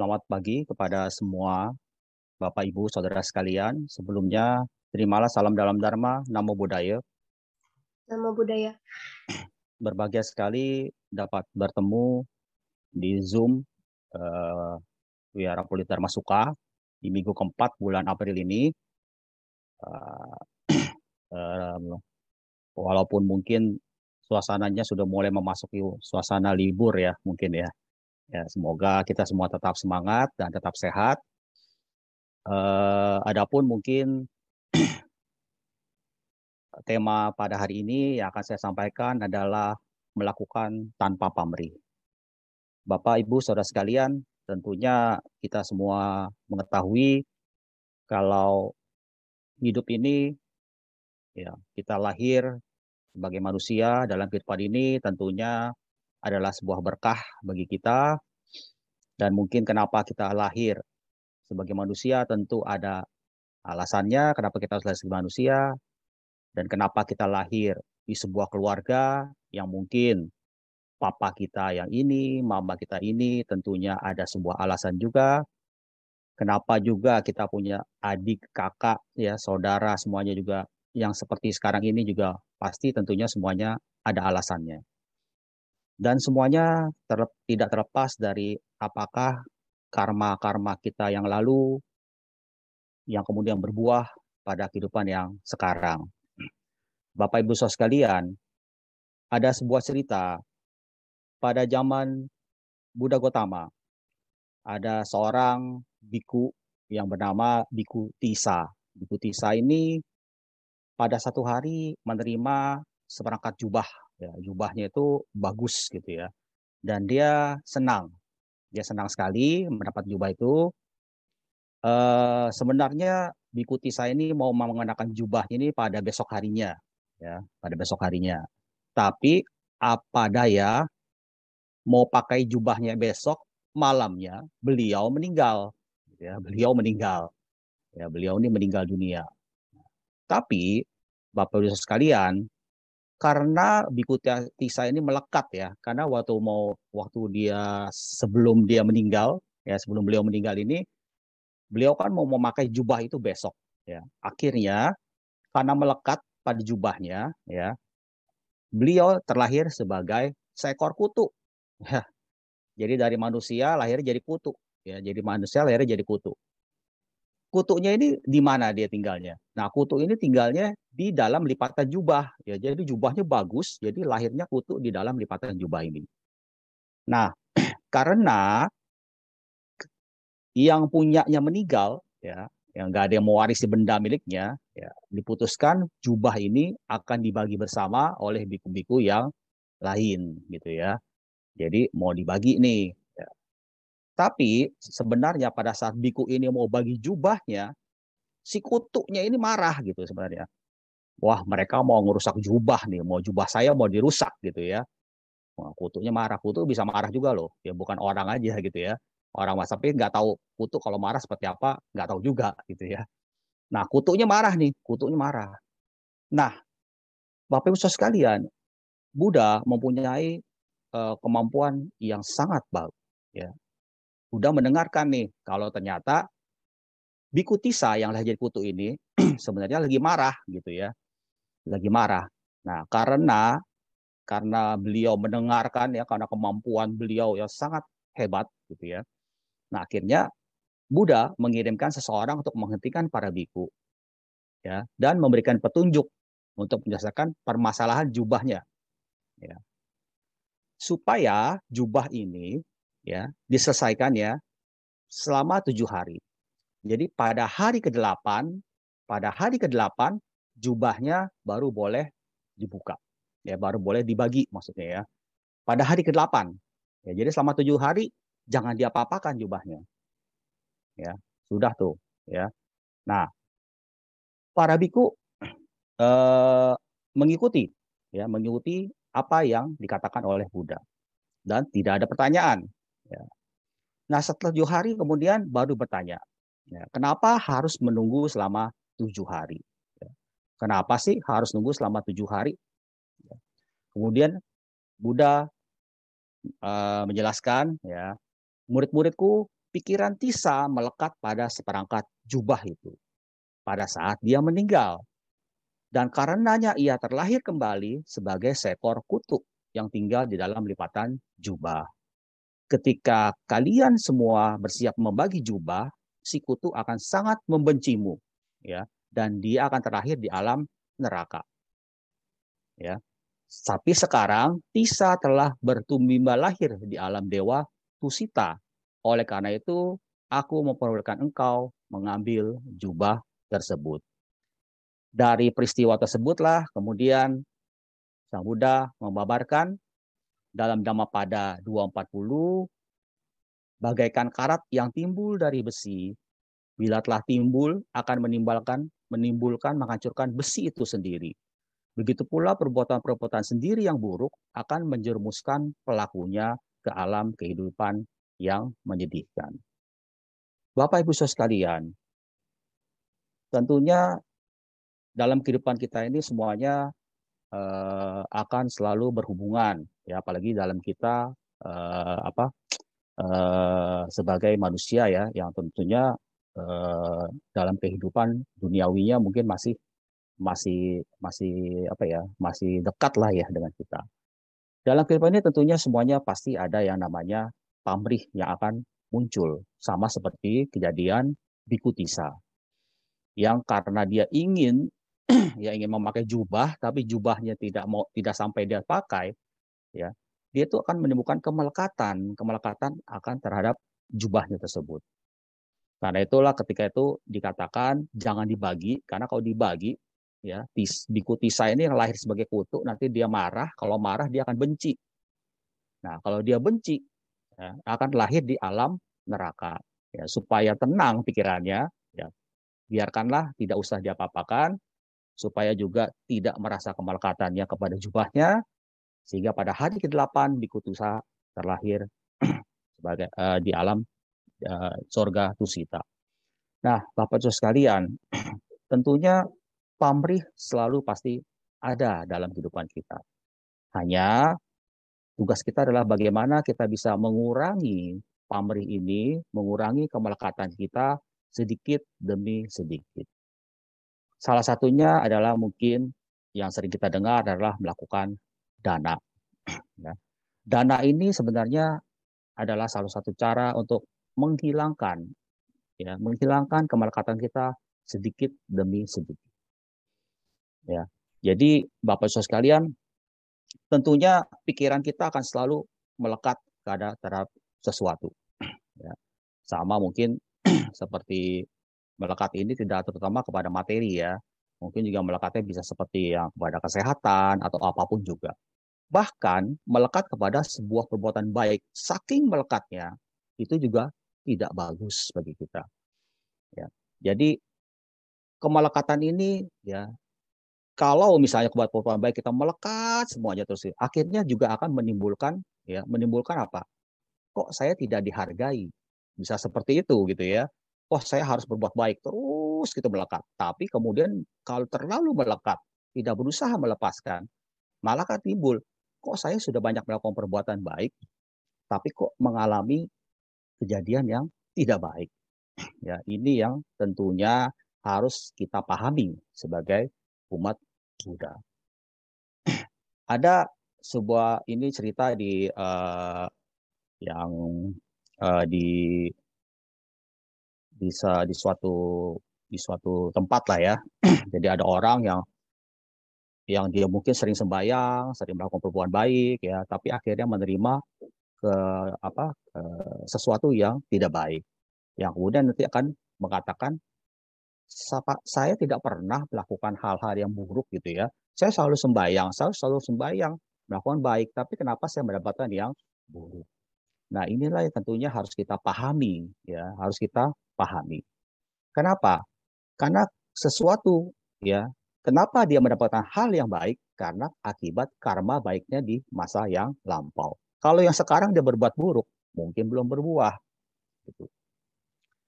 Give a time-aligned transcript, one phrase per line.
[0.00, 1.76] Selamat pagi kepada semua
[2.40, 3.84] Bapak Ibu Saudara sekalian.
[3.84, 4.64] Sebelumnya
[4.96, 7.04] terimalah salam dalam Dharma, Namo Buddhaya.
[8.08, 8.80] Namo Buddhaya.
[9.76, 12.24] Berbahagia sekali dapat bertemu
[12.96, 13.60] di Zoom
[14.16, 14.80] uh,
[15.36, 16.48] Wihara Politer Masuka
[16.96, 18.72] di minggu keempat bulan April ini.
[19.84, 20.40] Uh,
[21.36, 21.76] uh,
[22.88, 23.76] walaupun mungkin
[24.24, 27.68] suasananya sudah mulai memasuki suasana libur ya mungkin ya.
[28.30, 31.18] Ya, semoga kita semua tetap semangat dan tetap sehat.
[32.46, 34.30] Uh, adapun mungkin
[36.88, 39.74] tema pada hari ini yang akan saya sampaikan adalah
[40.14, 41.74] melakukan tanpa pamrih.
[42.86, 47.26] Bapak, Ibu, Saudara sekalian, tentunya kita semua mengetahui
[48.06, 48.70] kalau
[49.58, 50.38] hidup ini
[51.34, 52.46] ya kita lahir
[53.10, 55.74] sebagai manusia dalam kehidupan ini tentunya
[56.20, 58.20] adalah sebuah berkah bagi kita.
[59.16, 60.80] Dan mungkin kenapa kita lahir
[61.44, 63.04] sebagai manusia tentu ada
[63.66, 65.58] alasannya kenapa kita harus lahir sebagai manusia.
[66.50, 70.28] Dan kenapa kita lahir di sebuah keluarga yang mungkin
[70.98, 75.40] papa kita yang ini, mama kita ini tentunya ada sebuah alasan juga.
[76.34, 80.64] Kenapa juga kita punya adik, kakak, ya saudara semuanya juga
[80.96, 84.80] yang seperti sekarang ini juga pasti tentunya semuanya ada alasannya
[86.00, 86.88] dan semuanya
[87.44, 89.44] tidak terlepas dari apakah
[89.92, 91.76] karma-karma kita yang lalu
[93.04, 94.08] yang kemudian berbuah
[94.40, 96.08] pada kehidupan yang sekarang.
[97.12, 98.24] Bapak Ibu Saudara sekalian,
[99.28, 100.40] ada sebuah cerita
[101.36, 102.24] pada zaman
[102.96, 103.68] Buddha Gotama.
[104.64, 106.48] Ada seorang biku
[106.88, 108.64] yang bernama Biku Tisa.
[108.96, 110.00] Biku Tisa ini
[110.96, 113.88] pada satu hari menerima seperangkat jubah
[114.20, 116.28] ya jubahnya itu bagus gitu ya.
[116.84, 118.12] Dan dia senang.
[118.70, 120.68] Dia senang sekali mendapat jubah itu.
[121.80, 126.76] Uh, sebenarnya Bikuti saya ini mau mengenakan jubah ini pada besok harinya
[127.18, 128.40] ya pada besok harinya.
[128.94, 129.42] Tapi
[129.82, 130.86] apa daya
[131.82, 133.42] mau pakai jubahnya besok
[133.74, 135.74] malamnya beliau meninggal
[136.22, 136.40] ya.
[136.40, 137.30] Beliau meninggal.
[137.90, 139.26] Ya beliau ini meninggal dunia.
[140.30, 140.86] Tapi
[141.34, 142.46] Bapak Ibu sekalian
[143.20, 144.16] karena Biku
[144.56, 150.24] Tisa ini melekat ya karena waktu mau waktu dia sebelum dia meninggal ya sebelum beliau
[150.24, 150.80] meninggal ini
[151.68, 153.52] beliau kan mau memakai jubah itu besok
[153.84, 154.00] ya.
[154.24, 154.96] Akhirnya
[155.52, 157.76] karena melekat pada jubahnya ya
[158.72, 161.28] beliau terlahir sebagai seekor kutu.
[161.84, 162.00] Ya
[162.80, 164.56] jadi dari manusia lahir jadi kutu
[164.88, 164.96] ya.
[164.96, 166.32] Jadi manusia lahir jadi kutu
[167.50, 169.34] kutunya ini di mana dia tinggalnya?
[169.58, 172.30] Nah, kutu ini tinggalnya di dalam lipatan jubah.
[172.46, 176.06] Ya, jadi jubahnya bagus, jadi lahirnya kutu di dalam lipatan jubah ini.
[177.10, 177.34] Nah,
[177.94, 178.70] karena
[180.54, 186.74] yang punyanya meninggal, ya, yang nggak ada yang mewarisi benda miliknya, ya, diputuskan jubah ini
[186.86, 189.30] akan dibagi bersama oleh biku-biku yang
[189.82, 190.98] lain, gitu ya.
[191.58, 192.94] Jadi mau dibagi nih
[194.20, 197.72] tapi sebenarnya pada saat biku ini mau bagi jubahnya,
[198.44, 200.44] si kutuknya ini marah gitu sebenarnya.
[201.24, 204.84] Wah mereka mau ngerusak jubah nih, mau jubah saya mau dirusak gitu ya.
[205.56, 207.52] Wah, kutuknya marah, kutu bisa marah juga loh.
[207.64, 209.00] Ya bukan orang aja gitu ya.
[209.32, 213.04] Orang mas tapi nggak tahu kutu kalau marah seperti apa, nggak tahu juga gitu ya.
[213.72, 215.52] Nah kutuknya marah nih, kutuknya marah.
[216.32, 216.52] Nah,
[217.48, 218.46] Bapak Ibu sekalian,
[219.10, 220.38] Buddha mempunyai
[220.94, 222.94] uh, kemampuan yang sangat bagus
[223.34, 223.50] ya
[224.30, 226.30] udah mendengarkan nih kalau ternyata
[227.30, 228.98] Biku Tisa yang lahir jadi kutu ini
[229.44, 230.90] sebenarnya lagi marah gitu ya.
[231.70, 232.26] Lagi marah.
[232.66, 233.62] Nah, karena
[234.26, 237.86] karena beliau mendengarkan ya karena kemampuan beliau yang sangat
[238.18, 239.00] hebat gitu ya.
[239.70, 240.26] Nah, akhirnya
[240.90, 243.70] Buddha mengirimkan seseorang untuk menghentikan para biku
[244.66, 246.10] ya dan memberikan petunjuk
[246.58, 248.66] untuk menyelesaikan permasalahan jubahnya
[249.38, 249.54] ya.
[250.82, 252.58] Supaya jubah ini
[253.04, 254.36] ya diselesaikan ya
[255.10, 256.20] selama tujuh hari.
[256.80, 258.24] Jadi pada hari ke-8,
[259.04, 260.16] pada hari ke-8
[260.56, 262.08] jubahnya baru boleh
[262.56, 262.96] dibuka.
[263.44, 265.02] Ya, baru boleh dibagi maksudnya ya.
[265.64, 266.56] Pada hari ke-8.
[267.04, 268.08] Ya, jadi selama tujuh hari
[268.48, 269.80] jangan diapa-apakan jubahnya.
[270.96, 271.16] Ya,
[271.48, 271.96] sudah tuh,
[272.28, 272.52] ya.
[273.08, 273.28] Nah,
[274.52, 275.16] para biku
[276.04, 276.74] eh,
[277.16, 277.68] mengikuti
[278.12, 280.80] ya, mengikuti apa yang dikatakan oleh Buddha.
[281.40, 282.68] Dan tidak ada pertanyaan
[283.10, 283.26] Ya.
[284.10, 286.18] Nah setelah tujuh hari kemudian baru bertanya,
[286.70, 289.58] ya, kenapa harus menunggu selama tujuh hari?
[289.98, 290.10] Ya.
[290.62, 292.54] Kenapa sih harus nunggu selama tujuh hari?
[293.26, 293.36] Ya.
[293.90, 294.38] Kemudian
[295.00, 295.50] Buddha
[296.62, 298.14] uh, menjelaskan, ya
[298.70, 302.94] murid-muridku pikiran Tisa melekat pada seperangkat jubah itu
[303.66, 305.02] pada saat dia meninggal.
[305.90, 309.42] Dan karenanya ia terlahir kembali sebagai seekor kutuk
[309.74, 311.82] yang tinggal di dalam lipatan jubah.
[312.70, 315.90] Ketika kalian semua bersiap membagi jubah,
[316.22, 318.14] si kutuk akan sangat membencimu,
[318.62, 320.62] ya, dan dia akan terlahir di alam
[320.94, 321.42] neraka.
[322.78, 323.02] Ya.
[323.50, 327.66] Tapi sekarang Tisa telah bertumbuh lahir di alam dewa
[327.98, 328.54] Tusita.
[329.02, 329.98] Oleh karena itu,
[330.30, 333.18] aku memperbolehkan engkau mengambil jubah
[333.50, 333.98] tersebut.
[335.10, 337.42] Dari peristiwa tersebutlah kemudian
[338.30, 339.74] Sang Buddha membabarkan
[340.50, 342.66] dalam Dhammapada 240
[343.80, 346.12] bagaikan karat yang timbul dari besi
[346.76, 351.34] bila telah timbul akan menimbulkan menimbulkan menghancurkan besi itu sendiri.
[351.98, 358.06] Begitu pula perbuatan-perbuatan sendiri yang buruk akan menjerumuskan pelakunya ke alam kehidupan
[358.40, 359.58] yang menyedihkan.
[360.72, 361.82] Bapak Ibu Saudara sekalian,
[363.50, 364.16] tentunya
[365.12, 366.94] dalam kehidupan kita ini semuanya
[367.52, 371.30] uh, akan selalu berhubungan ya apalagi dalam kita
[371.62, 372.50] uh, apa
[373.22, 376.10] uh, sebagai manusia ya yang tentunya
[376.58, 377.24] uh,
[377.54, 379.78] dalam kehidupan duniawinya mungkin masih
[380.40, 384.00] masih masih apa ya masih dekat lah ya dengan kita.
[384.82, 387.52] Dalam kehidupan ini tentunya semuanya pasti ada yang namanya
[387.84, 389.62] pamrih yang akan muncul.
[389.78, 391.36] Sama seperti kejadian
[391.68, 392.40] Bikutisa
[393.38, 394.90] yang karena dia ingin
[395.64, 399.30] ya ingin memakai jubah tapi jubahnya tidak mau tidak sampai dia pakai
[399.94, 400.10] ya
[400.50, 403.78] dia itu akan menimbulkan kemelekatan kemelekatan akan terhadap
[404.10, 404.98] jubahnya tersebut.
[406.00, 409.94] Karena itulah ketika itu dikatakan jangan dibagi karena kalau dibagi
[410.40, 410.64] ya
[411.12, 414.96] biku tisa ini yang lahir sebagai kutu nanti dia marah kalau marah dia akan benci.
[416.00, 416.96] Nah kalau dia benci
[417.54, 418.96] ya, akan lahir di alam
[419.28, 419.76] neraka
[420.10, 421.80] ya supaya tenang pikirannya
[422.16, 422.28] ya.
[422.90, 424.74] Biarkanlah tidak usah diapa-apakan
[425.36, 428.64] supaya juga tidak merasa kemelekatannya kepada jubahnya
[429.30, 431.22] sehingga pada hari ke-8 Bikutusa
[431.54, 432.02] terlahir
[432.98, 434.02] sebagai uh, di alam
[434.66, 436.02] uh, sorga Tusita.
[436.82, 438.10] Nah, Bapak Ibu sekalian,
[438.90, 439.46] tentunya
[439.94, 441.38] pamrih selalu pasti
[441.78, 443.22] ada dalam kehidupan kita.
[443.94, 444.58] Hanya
[445.38, 448.18] tugas kita adalah bagaimana kita bisa mengurangi
[448.50, 451.14] pamrih ini, mengurangi kemelekatan kita
[451.54, 453.26] sedikit demi sedikit.
[454.40, 456.10] Salah satunya adalah mungkin
[456.50, 458.34] yang sering kita dengar adalah melakukan
[458.80, 459.14] dana.
[460.00, 460.16] Ya.
[460.64, 462.00] Dana ini sebenarnya
[462.56, 464.08] adalah salah satu cara untuk
[464.40, 465.28] menghilangkan
[466.00, 467.76] ya, menghilangkan kemelekatan kita
[468.08, 469.50] sedikit demi sedikit.
[470.88, 471.04] Ya.
[471.40, 472.88] Jadi Bapak Ibu sekalian,
[473.88, 475.84] tentunya pikiran kita akan selalu
[476.20, 477.52] melekat pada terhadap
[477.84, 478.32] sesuatu.
[479.00, 479.16] Ya.
[479.64, 480.36] Sama mungkin
[481.00, 481.64] seperti
[482.20, 484.36] melekat ini tidak terutama kepada materi ya.
[484.80, 488.56] Mungkin juga melekatnya bisa seperti yang kepada kesehatan atau apa pun juga.
[489.12, 493.12] Bahkan melekat kepada sebuah perbuatan baik, saking melekatnya
[493.60, 494.08] itu juga
[494.48, 495.84] tidak bagus bagi kita.
[496.72, 496.88] Ya.
[497.20, 497.60] Jadi
[498.60, 500.08] kemelekatan ini ya
[500.96, 506.56] kalau misalnya kepada perbuatan baik kita melekat semuanya terus akhirnya juga akan menimbulkan ya menimbulkan
[506.60, 506.84] apa?
[507.56, 508.88] Kok saya tidak dihargai?
[509.36, 510.68] Bisa seperti itu gitu ya.
[511.10, 513.42] Wah, saya harus berbuat baik terus gitu melekat.
[513.58, 515.76] Tapi kemudian kalau terlalu melekat,
[516.14, 517.50] tidak berusaha melepaskan,
[518.06, 518.78] malah kan timbul,
[519.18, 521.10] kok saya sudah banyak melakukan perbuatan baik,
[521.90, 523.10] tapi kok mengalami
[523.82, 525.30] kejadian yang tidak baik.
[526.00, 527.68] Ya, ini yang tentunya
[528.04, 530.08] harus kita pahami sebagai
[530.52, 530.76] umat
[531.20, 531.56] Buddha.
[533.34, 533.68] Ada
[534.00, 536.48] sebuah ini cerita di uh,
[537.20, 537.52] yang
[538.40, 539.28] uh, di
[541.00, 541.94] bisa di suatu
[542.70, 543.94] di suatu tempat lah ya.
[544.52, 545.40] Jadi ada orang yang
[546.70, 551.02] yang dia mungkin sering sembahyang, sering melakukan perbuatan baik ya, tapi akhirnya menerima
[551.60, 551.74] ke
[552.22, 552.82] apa ke
[553.26, 554.62] sesuatu yang tidak baik.
[555.18, 556.04] Yang kemudian nanti akan
[556.38, 556.92] mengatakan
[558.46, 561.26] saya tidak pernah melakukan hal-hal yang buruk gitu ya.
[561.58, 563.54] Saya selalu sembahyang, saya selalu sembahyang,
[563.90, 565.90] melakukan baik, tapi kenapa saya mendapatkan yang
[566.30, 566.64] buruk?
[567.34, 571.20] Nah, inilah yang tentunya harus kita pahami, ya, harus kita pahami.
[571.92, 572.40] Kenapa?
[572.96, 574.32] Karena sesuatu,
[574.64, 574.88] ya,
[575.20, 576.96] kenapa dia mendapatkan hal yang baik?
[577.20, 580.56] Karena akibat karma baiknya di masa yang lampau.
[580.80, 582.24] Kalau yang sekarang dia berbuat buruk,
[582.56, 583.52] mungkin belum berbuah.
[584.24, 584.48] Gitu.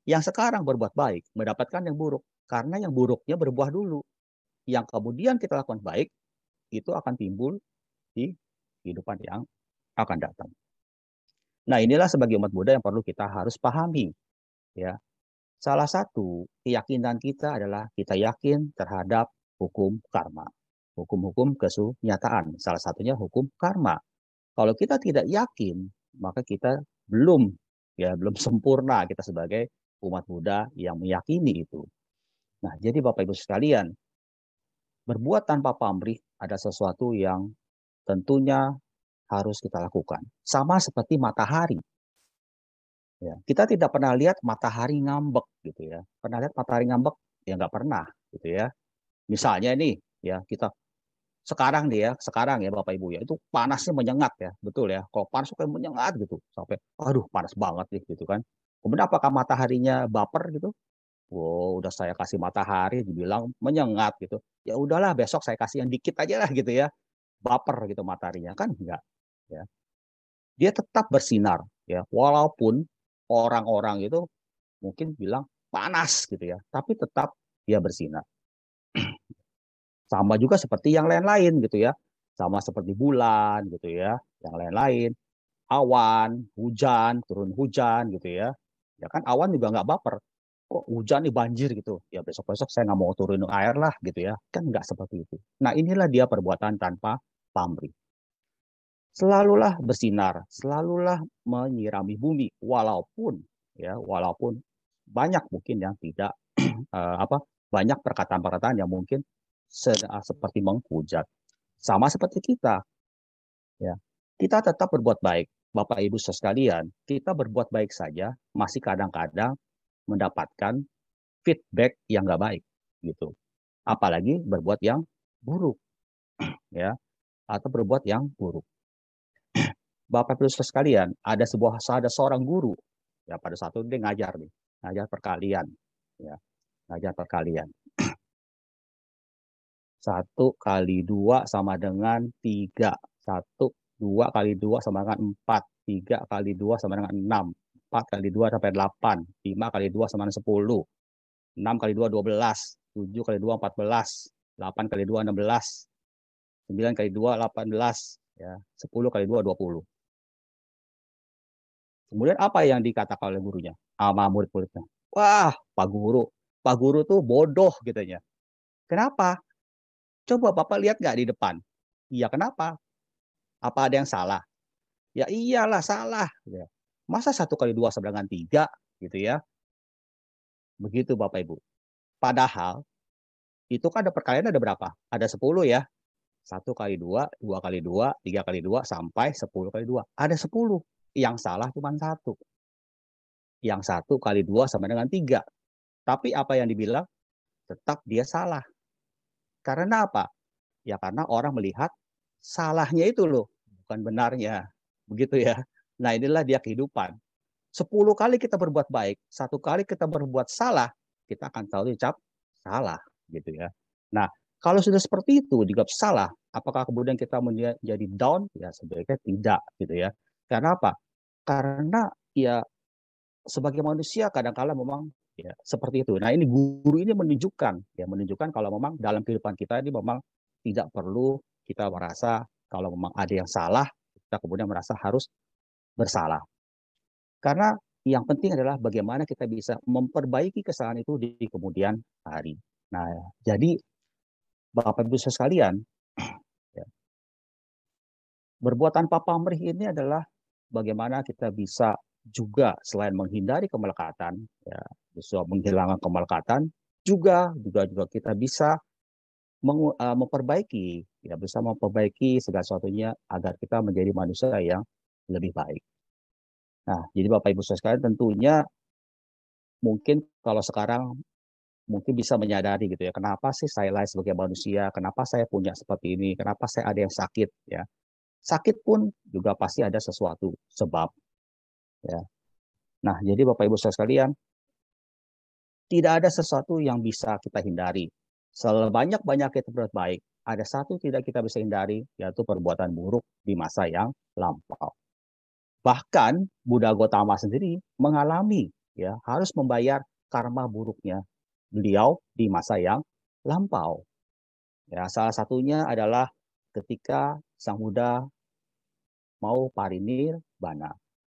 [0.05, 2.21] Yang sekarang berbuat baik, mendapatkan yang buruk.
[2.45, 4.05] Karena yang buruknya berbuah dulu.
[4.69, 6.13] Yang kemudian kita lakukan baik,
[6.69, 7.57] itu akan timbul
[8.13, 8.29] di
[8.85, 9.41] kehidupan yang
[9.97, 10.51] akan datang.
[11.63, 14.11] Nah, inilah sebagai umat Buddha yang perlu kita harus pahami.
[14.75, 14.99] Ya.
[15.63, 19.31] Salah satu keyakinan kita adalah kita yakin terhadap
[19.63, 20.43] hukum karma.
[20.99, 22.59] Hukum-hukum kesunyataan.
[22.59, 23.95] Salah satunya hukum karma.
[24.59, 25.87] Kalau kita tidak yakin,
[26.19, 27.55] maka kita belum
[27.95, 29.71] ya belum sempurna kita sebagai
[30.03, 31.87] umat Buddha yang meyakini itu.
[32.67, 33.87] Nah, jadi Bapak Ibu sekalian,
[35.07, 37.55] berbuat tanpa pamrih ada sesuatu yang
[38.03, 38.67] tentunya
[39.31, 40.27] harus kita lakukan.
[40.43, 41.79] Sama seperti matahari.
[43.23, 46.03] Ya, kita tidak pernah lihat matahari ngambek gitu ya.
[46.19, 47.15] Pernah lihat matahari ngambek?
[47.47, 48.67] Ya nggak pernah gitu ya.
[49.31, 50.71] Misalnya nih ya kita
[51.47, 55.03] sekarang dia ya, sekarang ya Bapak Ibu ya, itu panasnya menyengat ya, betul ya.
[55.11, 58.41] Kalau panas kayak menyengat gitu, sampai aduh panas banget nih gitu kan.
[58.83, 60.71] Kemudian apakah mataharinya baper gitu?
[61.33, 64.39] Wow, udah saya kasih matahari dibilang menyengat gitu.
[64.69, 66.87] Ya udahlah besok saya kasih yang dikit aja lah gitu ya.
[67.43, 69.03] Baper gitu mataharinya kan enggak
[69.51, 69.63] ya.
[70.61, 72.85] Dia tetap bersinar ya, walaupun
[73.33, 74.21] orang-orang itu
[74.85, 77.33] mungkin bilang panas gitu ya, tapi tetap
[77.65, 78.25] dia bersinar.
[80.13, 81.93] Sama juga seperti yang lain-lain gitu ya.
[82.37, 85.11] Sama seperti bulan gitu ya, yang lain-lain.
[85.73, 88.51] Awan, hujan, turun hujan gitu ya.
[89.01, 90.17] Ya kan awan juga nggak baper.
[90.69, 92.01] Kok hujan nih banjir gitu.
[92.13, 94.35] Ya besok-besok saya nggak mau turun air lah gitu ya.
[94.53, 95.37] Kan nggak seperti itu.
[95.65, 97.17] Nah inilah dia perbuatan tanpa
[97.57, 97.93] pamrih.
[99.13, 102.49] Selalulah bersinar, selalulah menyirami bumi.
[102.65, 103.45] Walaupun
[103.77, 104.57] ya, walaupun
[105.05, 106.33] banyak mungkin yang tidak
[106.93, 109.21] uh, apa banyak perkataan-perkataan yang mungkin
[110.13, 111.25] Ah, seperti menghujat.
[111.81, 112.85] Sama seperti kita.
[113.81, 113.97] Ya.
[114.37, 115.49] Kita tetap berbuat baik.
[115.73, 119.57] Bapak Ibu sekalian, kita berbuat baik saja masih kadang-kadang
[120.05, 120.85] mendapatkan
[121.41, 122.63] feedback yang nggak baik
[123.01, 123.33] gitu.
[123.89, 125.01] Apalagi berbuat yang
[125.41, 125.81] buruk.
[126.77, 126.93] ya.
[127.49, 128.69] Atau berbuat yang buruk.
[130.13, 132.77] Bapak Ibu sekalian, ada sebuah ada seorang guru
[133.25, 134.51] ya pada satu dia ngajar nih,
[134.85, 135.67] ngajar perkalian
[136.21, 136.37] ya.
[136.93, 137.69] Ngajar perkalian.
[140.07, 142.93] Satu kali dua sama dengan tiga.
[143.23, 145.63] Satu, dua kali dua sama dengan empat.
[145.89, 147.47] Tiga kali dua sama dengan enam.
[147.89, 149.25] Empat kali dua sampai delapan.
[149.47, 150.83] Lima kali dua sama dengan sepuluh.
[151.57, 152.77] Enam kali dua, dua belas.
[152.93, 154.29] Tujuh kali dua, empat belas.
[154.59, 155.89] Delapan kali dua, enam belas.
[156.69, 158.21] Sembilan kali dua, delapan belas.
[158.37, 159.81] Ya, sepuluh kali dua, dua puluh.
[162.13, 163.73] Kemudian apa yang dikatakan oleh gurunya?
[163.97, 164.85] Sama murid-muridnya.
[165.17, 166.29] Wah, Pak Guru.
[166.61, 168.21] Pak Guru tuh bodoh gitu ya.
[168.85, 169.41] Kenapa?
[170.29, 171.57] Coba Bapak lihat nggak di depan?
[172.13, 172.77] Iya kenapa?
[173.65, 174.45] Apa ada yang salah?
[175.17, 176.29] Ya iyalah salah.
[176.45, 176.69] Ya.
[177.09, 178.65] Masa satu kali dua sama dengan tiga
[179.01, 179.41] gitu ya?
[180.77, 181.57] Begitu Bapak Ibu.
[182.21, 182.85] Padahal
[183.73, 184.93] itu kan ada perkalian ada berapa?
[185.09, 185.89] Ada sepuluh ya.
[186.45, 190.03] Satu kali dua, dua kali dua, tiga kali dua, sampai sepuluh kali dua.
[190.19, 190.83] Ada sepuluh.
[191.13, 192.37] Yang salah cuma satu.
[193.63, 195.45] Yang satu kali dua sama dengan tiga.
[196.03, 197.07] Tapi apa yang dibilang?
[197.69, 198.65] Tetap dia salah.
[199.63, 200.27] Karena apa?
[200.83, 201.89] Ya karena orang melihat
[202.43, 203.47] salahnya itu loh,
[203.87, 204.67] bukan benarnya.
[205.07, 205.63] Begitu ya.
[206.03, 207.15] Nah inilah dia kehidupan.
[207.73, 210.93] Sepuluh kali kita berbuat baik, satu kali kita berbuat salah,
[211.25, 212.19] kita akan tahu ucap
[212.61, 213.01] salah
[213.33, 213.73] gitu ya.
[214.13, 214.29] Nah,
[214.61, 218.45] kalau sudah seperti itu juga salah, apakah kemudian kita menjadi down?
[218.53, 220.11] Ya sebaiknya tidak gitu ya.
[220.53, 220.93] Karena apa?
[221.49, 222.05] Karena
[222.37, 222.61] ya
[223.49, 226.21] sebagai manusia kadang-kala memang ya seperti itu.
[226.21, 230.21] Nah ini guru ini menunjukkan ya menunjukkan kalau memang dalam kehidupan kita ini memang
[230.61, 235.33] tidak perlu kita merasa kalau memang ada yang salah kita kemudian merasa harus
[235.97, 236.45] bersalah.
[237.41, 241.95] Karena yang penting adalah bagaimana kita bisa memperbaiki kesalahan itu di kemudian
[242.27, 242.59] hari.
[242.93, 243.09] Nah,
[243.45, 243.79] jadi
[244.73, 245.77] Bapak Ibu sekalian,
[246.79, 246.87] ya,
[248.59, 250.25] berbuat tanpa pamrih ini adalah
[250.73, 254.81] bagaimana kita bisa juga selain menghindari kemelekatan, ya,
[255.13, 256.61] bisa menghilangkan kemelekatan,
[257.05, 258.79] juga juga juga kita bisa
[259.67, 264.83] meng, uh, memperbaiki, ya bisa memperbaiki segala sesuatunya agar kita menjadi manusia yang
[265.31, 265.83] lebih baik.
[266.89, 268.67] Nah, jadi Bapak Ibu sekalian tentunya
[269.83, 271.19] mungkin kalau sekarang
[271.91, 276.15] mungkin bisa menyadari gitu ya, kenapa sih saya lahir sebagai manusia, kenapa saya punya seperti
[276.19, 277.83] ini, kenapa saya ada yang sakit ya.
[278.43, 281.09] Sakit pun juga pasti ada sesuatu sebab
[282.03, 282.21] Ya.
[283.07, 284.31] Nah, jadi Bapak Ibu sekalian,
[285.87, 288.11] tidak ada sesuatu yang bisa kita hindari.
[288.53, 293.87] Sebanyak-banyak kita berbuat baik, ada satu tidak kita bisa hindari, yaitu perbuatan buruk di masa
[293.87, 294.93] yang lampau.
[295.83, 299.99] Bahkan Buddha Gotama sendiri mengalami ya harus membayar
[300.31, 301.27] karma buruknya
[301.75, 303.03] beliau di masa yang
[303.43, 304.07] lampau.
[304.87, 306.31] Ya, salah satunya adalah
[306.71, 308.27] ketika Sang Buddha
[309.39, 310.91] mau parinir bana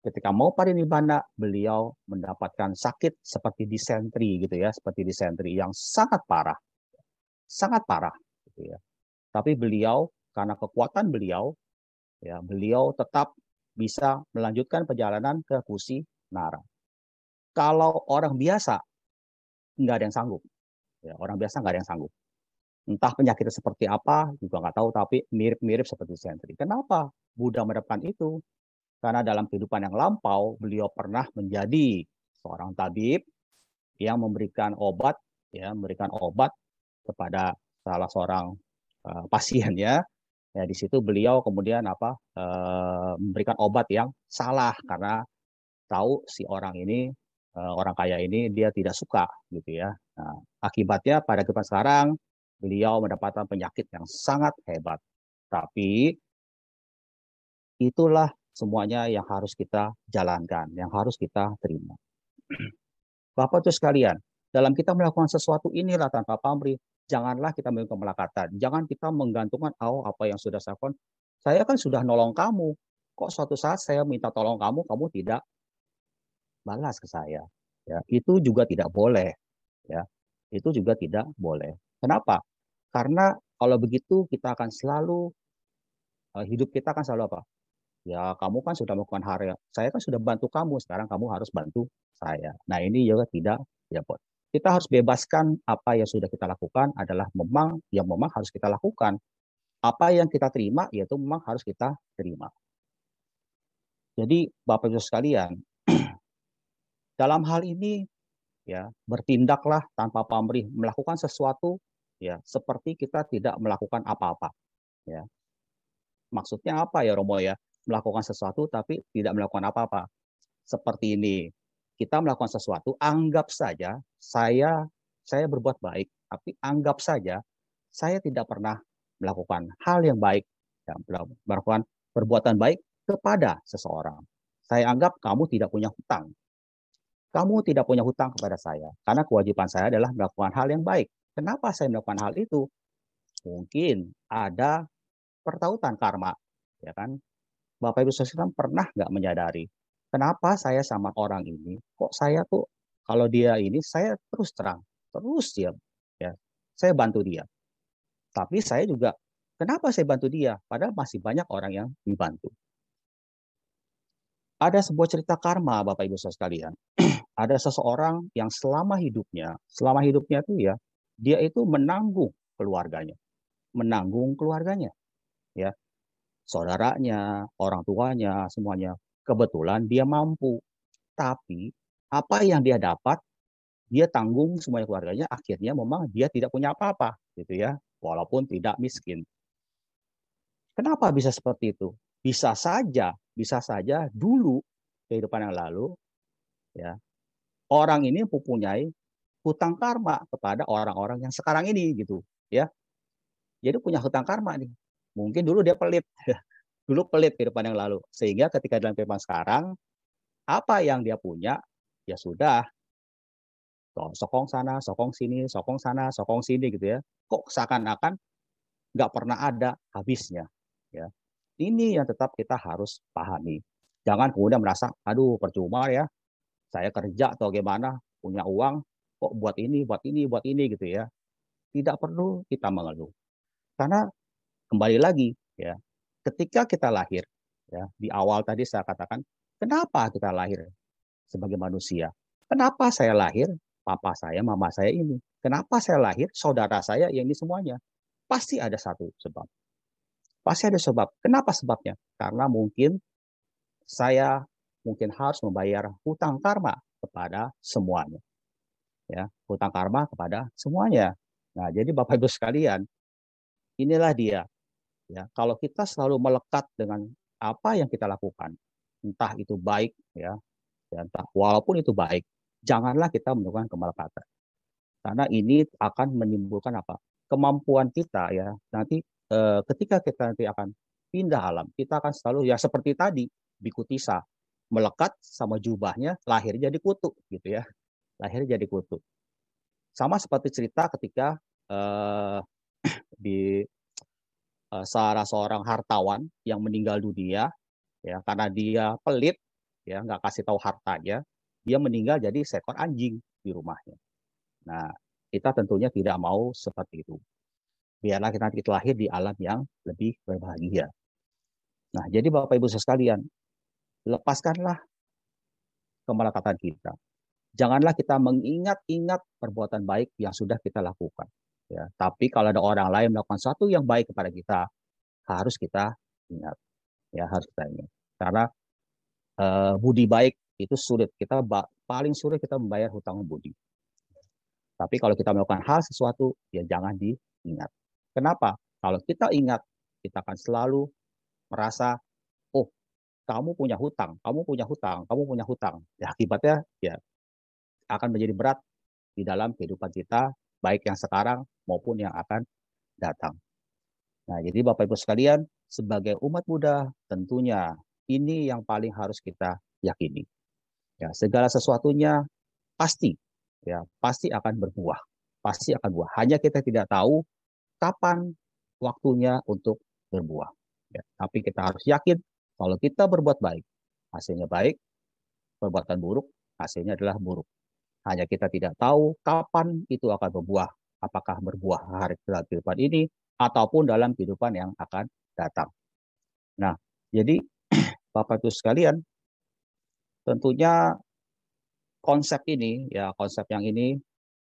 [0.03, 6.59] ketika mau parinibbana beliau mendapatkan sakit seperti disentri gitu ya, seperti disentri yang sangat parah.
[7.47, 8.15] Sangat parah
[8.51, 8.79] gitu ya.
[9.31, 11.55] Tapi beliau karena kekuatan beliau
[12.19, 13.35] ya, beliau tetap
[13.73, 16.03] bisa melanjutkan perjalanan ke Kusi
[16.35, 16.61] Nara.
[17.55, 18.77] Kalau orang biasa
[19.79, 20.43] nggak ada yang sanggup.
[21.03, 22.13] Ya, orang biasa nggak ada yang sanggup.
[22.83, 26.53] Entah penyakitnya seperti apa juga nggak tahu, tapi mirip-mirip seperti disentri.
[26.59, 28.43] Kenapa Buddha mendapatkan itu?
[28.99, 32.03] Karena dalam kehidupan yang lampau, beliau pernah menjadi
[32.43, 33.23] seorang tabib
[34.03, 35.15] yang memberikan obat,
[35.55, 36.51] ya, memberikan obat
[37.07, 38.55] kepada salah seorang
[39.07, 40.03] uh, pasiennya.
[40.53, 45.25] Ya, di situ beliau kemudian apa uh, memberikan obat yang salah karena
[45.89, 47.09] tahu si orang ini
[47.57, 49.89] uh, orang kaya ini dia tidak suka gitu ya.
[50.19, 52.07] Nah, akibatnya pada kehidupan sekarang
[52.63, 55.03] beliau mendapatkan penyakit yang sangat hebat.
[55.51, 56.15] Tapi
[57.83, 61.99] itulah semuanya yang harus kita jalankan, yang harus kita terima.
[63.39, 64.15] Bapak itu sekalian,
[64.55, 66.79] dalam kita melakukan sesuatu inilah tanpa pamrih,
[67.11, 68.49] janganlah kita melakukan melakatan.
[68.61, 70.95] Jangan kita menggantungkan, oh apa yang sudah saya lakukan,
[71.43, 72.71] saya kan sudah nolong kamu.
[73.19, 75.43] Kok suatu saat saya minta tolong kamu, kamu tidak
[76.63, 77.43] balas ke saya.
[77.83, 79.35] Ya, itu juga tidak boleh.
[79.91, 80.07] Ya,
[80.55, 81.75] itu juga tidak boleh.
[81.99, 82.39] Kenapa?
[82.93, 85.33] Karena kalau begitu kita akan selalu
[86.39, 87.43] eh, hidup kita akan selalu apa?
[88.03, 91.51] ya kamu kan sudah melakukan hal yang saya kan sudah bantu kamu sekarang kamu harus
[91.55, 91.87] bantu
[92.19, 92.55] saya.
[92.67, 94.19] Nah ini juga tidak ya buat
[94.53, 99.17] kita harus bebaskan apa yang sudah kita lakukan adalah memang yang memang harus kita lakukan.
[99.83, 102.51] Apa yang kita terima yaitu memang harus kita terima.
[104.15, 105.57] Jadi bapak ibu sekalian
[107.21, 108.05] dalam hal ini
[108.69, 111.81] ya bertindaklah tanpa pamrih melakukan sesuatu
[112.23, 114.55] ya seperti kita tidak melakukan apa-apa
[115.11, 115.27] ya
[116.31, 120.07] maksudnya apa ya Romo ya melakukan sesuatu tapi tidak melakukan apa-apa.
[120.63, 121.51] Seperti ini,
[121.99, 124.87] kita melakukan sesuatu, anggap saja saya
[125.23, 127.43] saya berbuat baik, tapi anggap saja
[127.91, 128.79] saya tidak pernah
[129.19, 130.47] melakukan hal yang baik,
[130.87, 130.95] ya,
[131.47, 134.19] melakukan perbuatan baik kepada seseorang.
[134.67, 136.31] Saya anggap kamu tidak punya hutang.
[137.33, 141.09] Kamu tidak punya hutang kepada saya, karena kewajiban saya adalah melakukan hal yang baik.
[141.33, 142.69] Kenapa saya melakukan hal itu?
[143.49, 144.85] Mungkin ada
[145.43, 146.37] pertautan karma,
[146.85, 147.19] ya kan?
[147.83, 149.67] Bapak Ibu Saudara pernah nggak menyadari
[150.13, 152.69] kenapa saya sama orang ini kok saya tuh
[153.09, 155.73] kalau dia ini saya terus terang terus dia
[156.21, 156.37] ya
[156.77, 157.49] saya bantu dia
[158.37, 159.17] tapi saya juga
[159.57, 162.53] kenapa saya bantu dia padahal masih banyak orang yang dibantu
[164.63, 166.77] ada sebuah cerita karma Bapak Ibu sekalian
[167.43, 170.77] ada seseorang yang selama hidupnya selama hidupnya tuh ya
[171.17, 173.17] dia itu menanggung keluarganya
[173.73, 174.93] menanggung keluarganya
[175.57, 175.73] ya
[176.47, 178.93] saudaranya, orang tuanya, semuanya.
[179.23, 180.59] Kebetulan dia mampu.
[181.15, 181.71] Tapi
[182.13, 183.21] apa yang dia dapat,
[183.89, 189.25] dia tanggung semuanya keluarganya, akhirnya memang dia tidak punya apa-apa, gitu ya, walaupun tidak miskin.
[190.73, 191.93] Kenapa bisa seperti itu?
[192.25, 194.61] Bisa saja, bisa saja dulu
[195.13, 195.93] kehidupan yang lalu,
[196.73, 196.97] ya,
[197.69, 198.89] orang ini mempunyai
[199.43, 202.71] hutang karma kepada orang-orang yang sekarang ini, gitu, ya.
[203.63, 204.71] Jadi punya hutang karma nih.
[205.15, 206.03] Mungkin dulu dia pelit,
[206.89, 207.99] dulu pelit kehidupan yang lalu.
[208.11, 209.75] Sehingga ketika dalam kehidupan sekarang,
[210.47, 211.63] apa yang dia punya,
[212.07, 212.67] ya sudah.
[213.93, 216.99] Sokong sana, sokong sini, sokong sana, sokong sini gitu ya.
[217.29, 218.17] Kok seakan-akan
[218.97, 220.49] nggak pernah ada habisnya.
[220.93, 221.13] Ya.
[221.61, 223.61] Ini yang tetap kita harus pahami.
[224.03, 226.09] Jangan kemudian merasa, aduh percuma ya,
[226.73, 228.83] saya kerja atau gimana, punya uang,
[229.23, 231.07] kok buat ini, buat ini, buat ini gitu ya.
[231.71, 233.15] Tidak perlu kita mengeluh.
[233.79, 234.11] Karena
[234.67, 235.79] kembali lagi ya
[236.27, 237.23] ketika kita lahir
[237.69, 239.21] ya di awal tadi saya katakan
[239.61, 240.67] kenapa kita lahir
[241.31, 242.11] sebagai manusia?
[242.51, 243.49] Kenapa saya lahir?
[243.83, 245.19] Papa saya mama saya ini.
[245.43, 246.31] Kenapa saya lahir?
[246.31, 247.81] Saudara saya yang ini semuanya.
[248.31, 249.47] Pasti ada satu sebab.
[250.45, 251.09] Pasti ada sebab.
[251.19, 251.99] Kenapa sebabnya?
[252.15, 253.01] Karena mungkin
[253.83, 254.45] saya
[254.87, 258.23] mungkin harus membayar hutang karma kepada semuanya
[259.13, 261.13] ya hutang karma kepada semuanya
[261.53, 262.89] nah jadi bapak ibu sekalian
[263.77, 264.49] inilah dia
[265.13, 267.05] Ya, kalau kita selalu melekat dengan
[267.37, 268.57] apa yang kita lakukan,
[269.05, 270.41] entah itu baik ya,
[270.89, 272.25] ya entah walaupun itu baik,
[272.65, 274.27] janganlah kita melakukan kemelekatan.
[275.05, 276.97] Karena ini akan menimbulkan apa?
[277.29, 278.57] Kemampuan kita ya.
[278.73, 280.73] Nanti e, ketika kita nanti akan
[281.13, 283.29] pindah alam, kita akan selalu ya seperti tadi
[283.61, 284.23] bikutisa
[284.73, 287.67] melekat sama jubahnya, lahir jadi kutu gitu ya.
[288.23, 289.03] Lahir jadi kutu.
[289.91, 292.39] Sama seperti cerita ketika eh,
[293.19, 293.67] di
[294.73, 297.53] uh, salah seorang hartawan yang meninggal dunia
[298.03, 299.37] ya karena dia pelit
[299.87, 301.23] ya nggak kasih tahu hartanya,
[301.67, 303.99] dia meninggal jadi seekor anjing di rumahnya.
[304.67, 304.95] Nah,
[305.35, 307.19] kita tentunya tidak mau seperti itu.
[308.03, 310.87] Biarlah kita nanti lahir di alam yang lebih berbahagia.
[311.95, 313.23] Nah, jadi Bapak Ibu sekalian,
[314.07, 314.79] lepaskanlah
[316.07, 316.93] kemelekatan kita.
[317.53, 321.29] Janganlah kita mengingat-ingat perbuatan baik yang sudah kita lakukan.
[321.69, 324.61] Ya, tapi kalau ada orang lain melakukan sesuatu yang baik kepada kita,
[325.29, 325.93] harus kita
[326.33, 326.57] ingat.
[327.13, 327.89] Ya, harus kita ingat.
[328.17, 328.45] Karena
[329.41, 331.13] uh, budi baik itu sulit.
[331.17, 331.45] Kita
[331.85, 333.53] paling sulit kita membayar hutang budi.
[334.77, 337.69] Tapi kalau kita melakukan hal sesuatu, ya jangan diingat.
[338.17, 338.57] Kenapa?
[338.83, 339.63] Kalau kita ingat,
[340.03, 340.83] kita akan selalu
[341.47, 341.95] merasa
[342.57, 342.67] oh
[343.29, 345.85] kamu punya hutang, kamu punya hutang, kamu punya hutang.
[346.01, 346.99] Ya akibatnya ya
[347.89, 348.59] akan menjadi berat
[349.13, 352.47] di dalam kehidupan kita baik yang sekarang maupun yang akan
[352.97, 353.35] datang.
[354.31, 357.75] Nah, jadi Bapak Ibu sekalian, sebagai umat Buddha tentunya
[358.07, 360.23] ini yang paling harus kita yakini.
[361.03, 362.23] Ya, segala sesuatunya
[362.79, 363.19] pasti
[363.67, 365.01] ya, pasti akan berbuah,
[365.43, 366.11] pasti akan buah.
[366.23, 367.27] Hanya kita tidak tahu
[367.83, 368.31] kapan
[368.79, 369.83] waktunya untuk
[370.15, 370.51] berbuah.
[370.95, 372.21] Ya, tapi kita harus yakin
[372.55, 373.65] kalau kita berbuat baik,
[374.15, 374.79] hasilnya baik,
[375.59, 377.49] perbuatan buruk, hasilnya adalah buruk.
[378.03, 380.71] Hanya kita tidak tahu kapan itu akan berbuah.
[381.03, 383.03] Apakah berbuah hari kehidupan ini
[383.39, 385.71] ataupun dalam kehidupan yang akan datang.
[386.63, 386.79] Nah,
[387.11, 387.43] jadi
[388.15, 389.03] Bapak Ibu sekalian,
[390.23, 390.95] tentunya
[392.03, 393.99] konsep ini ya konsep yang ini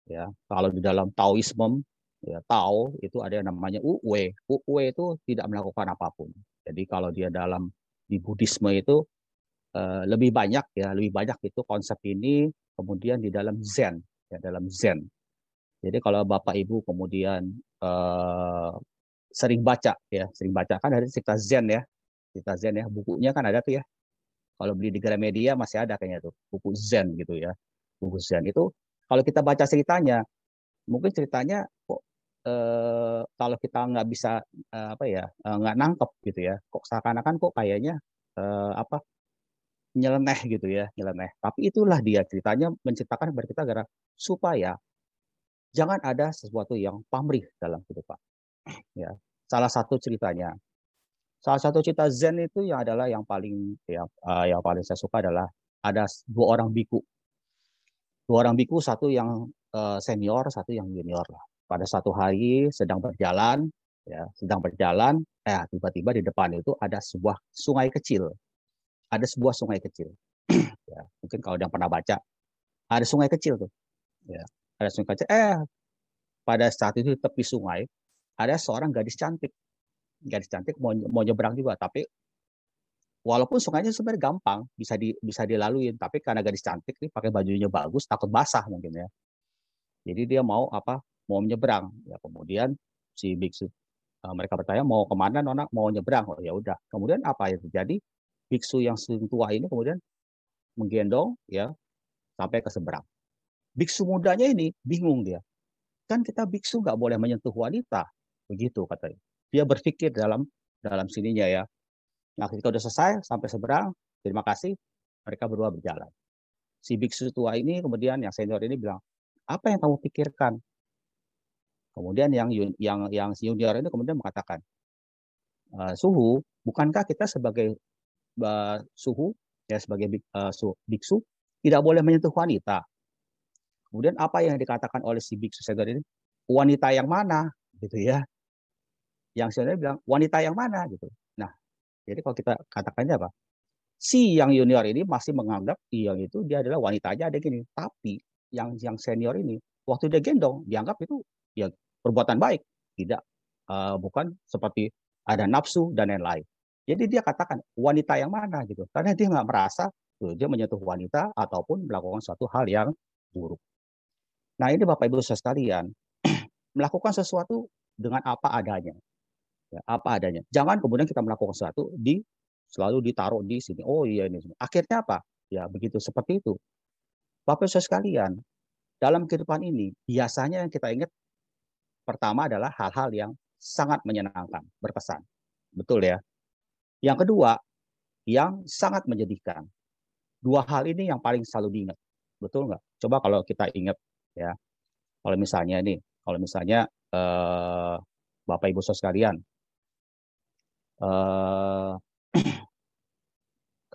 [0.08, 1.80] ya kalau di dalam Taoisme
[2.24, 4.32] ya Tao itu ada yang namanya Uwe.
[4.48, 6.32] Uwe itu tidak melakukan apa pun.
[6.64, 7.70] Jadi kalau dia dalam
[8.06, 9.02] di Buddhisme itu
[10.08, 14.00] lebih banyak ya, lebih banyak itu konsep ini kemudian di dalam Zen,
[14.32, 15.04] ya dalam Zen.
[15.84, 17.52] Jadi kalau Bapak Ibu kemudian
[17.84, 18.72] uh,
[19.30, 21.84] sering baca ya, sering baca kan ada cerita Zen ya,
[22.32, 23.82] cerita Zen ya, bukunya kan ada tuh ya.
[24.56, 27.52] Kalau beli di Gramedia masih ada kayaknya tuh buku Zen gitu ya,
[28.00, 28.72] buku Zen itu
[29.06, 30.24] kalau kita baca ceritanya,
[30.90, 32.00] mungkin ceritanya kok
[32.46, 34.42] eh, kalau kita nggak bisa
[34.74, 37.94] eh, apa ya eh, nggak nangkep gitu ya kok seakan-akan kok kayaknya
[38.38, 38.98] eh, apa
[39.96, 41.32] nyeleneh gitu ya nyeleneh.
[41.40, 43.76] Tapi itulah dia ceritanya menciptakan kepada kita agar
[44.12, 44.76] supaya
[45.72, 48.16] jangan ada sesuatu yang pamrih dalam kehidupan
[49.02, 49.10] ya
[49.46, 50.52] salah satu ceritanya.
[51.40, 55.22] Salah satu cerita Zen itu yang adalah yang paling ya, uh, yang paling saya suka
[55.22, 55.46] adalah
[55.86, 56.98] ada dua orang biku.
[58.26, 61.44] Dua orang biku satu yang uh, senior satu yang junior lah.
[61.66, 63.70] Pada satu hari sedang berjalan,
[64.06, 68.26] ya, sedang berjalan, eh tiba-tiba di depan itu ada sebuah sungai kecil.
[69.12, 70.10] Ada sebuah sungai kecil.
[70.92, 72.18] ya, mungkin kalau yang pernah baca,
[72.90, 73.70] ada sungai kecil tuh.
[74.26, 74.42] Ya,
[74.78, 75.26] ada sungai kecil.
[75.30, 75.58] Eh,
[76.46, 77.86] pada saat itu tepi sungai
[78.38, 79.50] ada seorang gadis cantik.
[80.22, 82.06] Gadis cantik mau mau nyebrang juga, tapi
[83.26, 87.66] walaupun sungainya sebenarnya gampang bisa di bisa dilaluin, tapi karena gadis cantik nih pakai bajunya
[87.66, 89.06] bagus, takut basah mungkin ya.
[90.06, 91.90] Jadi dia mau apa mau menyeberang.
[92.06, 92.78] Ya kemudian
[93.18, 93.66] si biksu
[94.22, 96.24] uh, mereka bertanya mau ke mana nona mau nyebrang.
[96.30, 96.78] Oh ya udah.
[96.90, 97.98] Kemudian apa yang terjadi?
[98.46, 98.94] Biksu yang
[99.26, 99.98] tua ini kemudian
[100.78, 101.72] menggendong ya
[102.38, 103.02] sampai ke seberang.
[103.76, 105.42] Biksu mudanya ini bingung dia.
[106.06, 108.06] Kan kita biksu nggak boleh menyentuh wanita.
[108.46, 109.18] Begitu katanya.
[109.50, 110.46] Dia berpikir dalam
[110.78, 111.66] dalam sininya ya.
[112.38, 114.76] Nah, ketika udah selesai sampai seberang, terima kasih,
[115.24, 116.08] mereka berdua berjalan.
[116.78, 119.00] Si biksu tua ini kemudian yang senior ini bilang,
[119.48, 120.60] apa yang kamu pikirkan?
[121.96, 124.60] Kemudian yang yang yang junior itu kemudian mengatakan,
[125.74, 127.74] uh, suhu, bukankah kita sebagai
[128.42, 129.32] uh, suhu
[129.66, 130.52] ya sebagai uh,
[130.86, 131.22] biksu
[131.64, 132.84] tidak boleh menyentuh wanita?
[133.90, 136.02] Kemudian apa yang dikatakan oleh si biksu senior ini?
[136.46, 137.48] Wanita yang mana?
[137.80, 138.22] Gitu ya.
[139.34, 141.08] Yang senior bilang wanita yang mana gitu.
[141.40, 141.50] Nah,
[142.04, 143.28] jadi kalau kita katakannya apa?
[143.96, 147.64] Si yang junior ini masih menganggap yang itu dia adalah wanitanya ada gini.
[147.72, 148.20] Tapi
[148.52, 149.56] yang yang senior ini
[149.88, 151.22] waktu dia gendong dianggap itu
[151.56, 151.72] ya
[152.04, 152.60] perbuatan baik,
[153.00, 153.24] tidak
[153.70, 154.92] uh, bukan seperti
[155.26, 156.44] ada nafsu dan lain-lain.
[156.86, 159.90] Jadi dia katakan wanita yang mana gitu, karena dia nggak merasa
[160.22, 162.88] tuh, dia menyentuh wanita ataupun melakukan suatu hal yang
[163.34, 163.58] buruk.
[164.62, 165.90] Nah ini Bapak Ibu sekalian,
[166.78, 167.66] melakukan sesuatu
[167.98, 168.94] dengan apa adanya,
[169.74, 170.46] ya, apa adanya.
[170.54, 172.22] Jangan kemudian kita melakukan sesuatu di
[172.70, 173.82] selalu ditaruh di sini.
[173.82, 174.38] Oh iya ini.
[174.56, 175.20] Akhirnya apa?
[175.50, 176.54] Ya begitu seperti itu.
[177.42, 178.38] Bapak Ibu sekalian,
[179.02, 181.10] dalam kehidupan ini biasanya yang kita ingat
[182.06, 185.26] Pertama adalah hal-hal yang sangat menyenangkan, berkesan.
[185.74, 186.22] Betul ya.
[187.04, 187.58] Yang kedua,
[188.26, 189.66] yang sangat menyedihkan.
[190.40, 191.98] Dua hal ini yang paling selalu diingat.
[192.42, 192.82] Betul nggak?
[193.02, 193.96] Coba kalau kita ingat
[194.36, 194.52] ya.
[195.22, 197.96] Kalau misalnya ini, kalau misalnya eh,
[198.46, 199.36] Bapak Ibu sekalian,
[201.02, 201.94] eh,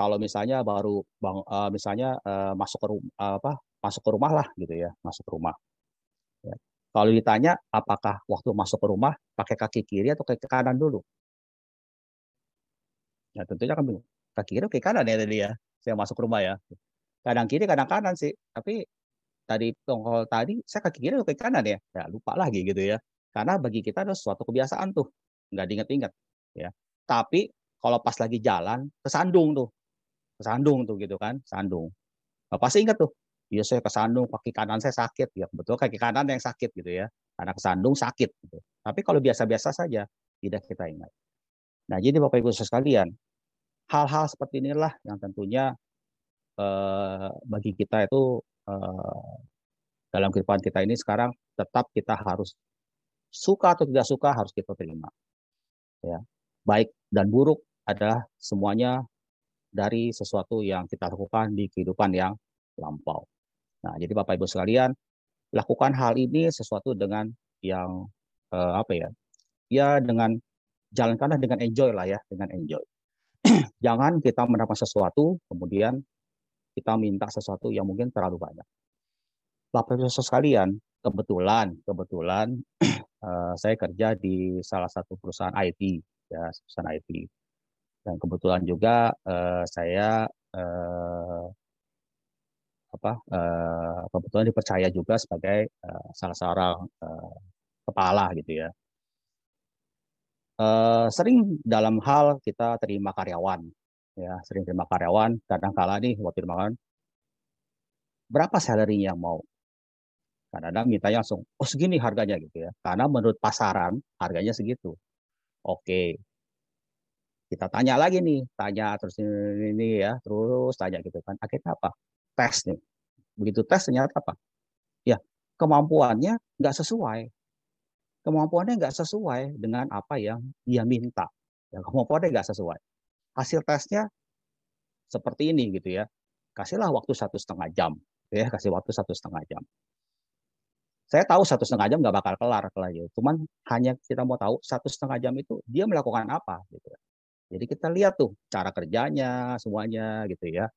[0.01, 3.51] kalau misalnya baru bang, uh, misalnya uh, masuk ke rumah uh, apa
[3.85, 5.53] masuk ke rumah lah gitu ya masuk ke rumah
[6.41, 6.55] ya.
[6.89, 11.05] kalau ditanya apakah waktu masuk ke rumah pakai kaki kiri atau kaki kanan dulu
[13.35, 16.41] ya tentunya kan bingung kaki kiri kaki kanan ya tadi ya saya masuk ke rumah
[16.43, 16.53] ya
[17.25, 18.85] kadang kiri kadang kanan sih tapi
[19.47, 22.97] tadi tongkol tadi saya kaki kiri kaki kanan ya ya lupa lagi gitu ya
[23.31, 25.07] karena bagi kita ada suatu kebiasaan tuh
[25.51, 26.11] nggak diingat-ingat
[26.55, 26.69] ya
[27.07, 29.67] tapi kalau pas lagi jalan kesandung tuh
[30.41, 31.93] kesandung tuh gitu kan, sandung.
[32.49, 33.13] Nah, pasti ingat tuh,
[33.53, 37.05] iya saya kesandung, kaki kanan saya sakit, ya betul kaki kanan yang sakit gitu ya,
[37.37, 38.29] karena kesandung sakit.
[38.41, 38.57] Gitu.
[38.81, 40.09] Tapi kalau biasa-biasa saja,
[40.41, 41.13] tidak kita ingat.
[41.91, 43.12] Nah jadi Bapak Ibu sekalian,
[43.91, 45.75] hal-hal seperti inilah yang tentunya
[46.56, 48.39] eh, bagi kita itu
[48.71, 49.36] eh,
[50.12, 52.56] dalam kehidupan kita ini sekarang tetap kita harus
[53.27, 55.12] suka atau tidak suka harus kita terima.
[55.99, 56.23] Ya,
[56.63, 59.04] baik dan buruk adalah semuanya
[59.71, 62.34] dari sesuatu yang kita lakukan di kehidupan yang
[62.80, 63.27] lampau.
[63.84, 64.91] Nah, jadi Bapak Ibu sekalian,
[65.56, 67.27] lakukan hal ini sesuatu dengan
[67.63, 68.08] yang
[68.56, 69.10] eh, apa ya?
[69.71, 70.39] Ya dengan
[70.91, 72.84] jalankanlah dengan enjoy lah ya, dengan enjoy.
[73.86, 75.97] Jangan kita mendapat sesuatu kemudian
[76.77, 78.67] kita minta sesuatu yang mungkin terlalu banyak.
[79.71, 82.60] Bapak Ibu sekalian, kebetulan kebetulan
[83.25, 85.82] eh, saya kerja di salah satu perusahaan IT
[86.30, 87.10] ya, perusahaan IT
[88.01, 90.25] dan kebetulan juga uh, saya
[90.58, 91.45] uh,
[92.91, 96.75] apa uh, kebetulan dipercaya juga sebagai uh, salah seorang
[97.06, 97.36] uh,
[97.88, 98.69] kepala gitu ya.
[100.62, 103.65] Uh, sering dalam hal kita terima karyawan,
[104.13, 105.41] ya sering terima karyawan.
[105.50, 106.76] Kadang kala nih waktu terima karyawan,
[108.30, 109.41] berapa salary yang mau?
[110.54, 112.71] Kadang-kadang mintanya langsung, oh segini harganya gitu ya.
[112.86, 114.93] Karena menurut pasaran harganya segitu.
[115.65, 116.21] Oke,
[117.50, 121.36] kita tanya lagi nih, tanya terus ini ya, terus tanya gitu kan.
[121.41, 121.89] Akhirnya apa?
[122.38, 122.80] Tes nih.
[123.39, 124.34] Begitu tes ternyata apa?
[125.10, 125.17] Ya,
[125.58, 127.19] kemampuannya nggak sesuai.
[128.21, 131.25] Kemampuannya nggak sesuai dengan apa yang dia minta.
[131.73, 132.79] Ya, kemampuannya nggak sesuai.
[133.34, 134.12] Hasil tesnya
[135.10, 136.05] seperti ini gitu ya.
[136.53, 137.91] Kasihlah waktu satu setengah jam.
[138.31, 139.63] Ya, kasih waktu satu setengah jam.
[141.12, 143.07] Saya tahu satu setengah jam nggak bakal kelar kelar gitu.
[143.19, 146.88] Cuman hanya kita mau tahu satu setengah jam itu dia melakukan apa gitu.
[146.88, 146.99] Ya.
[147.51, 150.71] Jadi kita lihat tuh cara kerjanya semuanya gitu ya.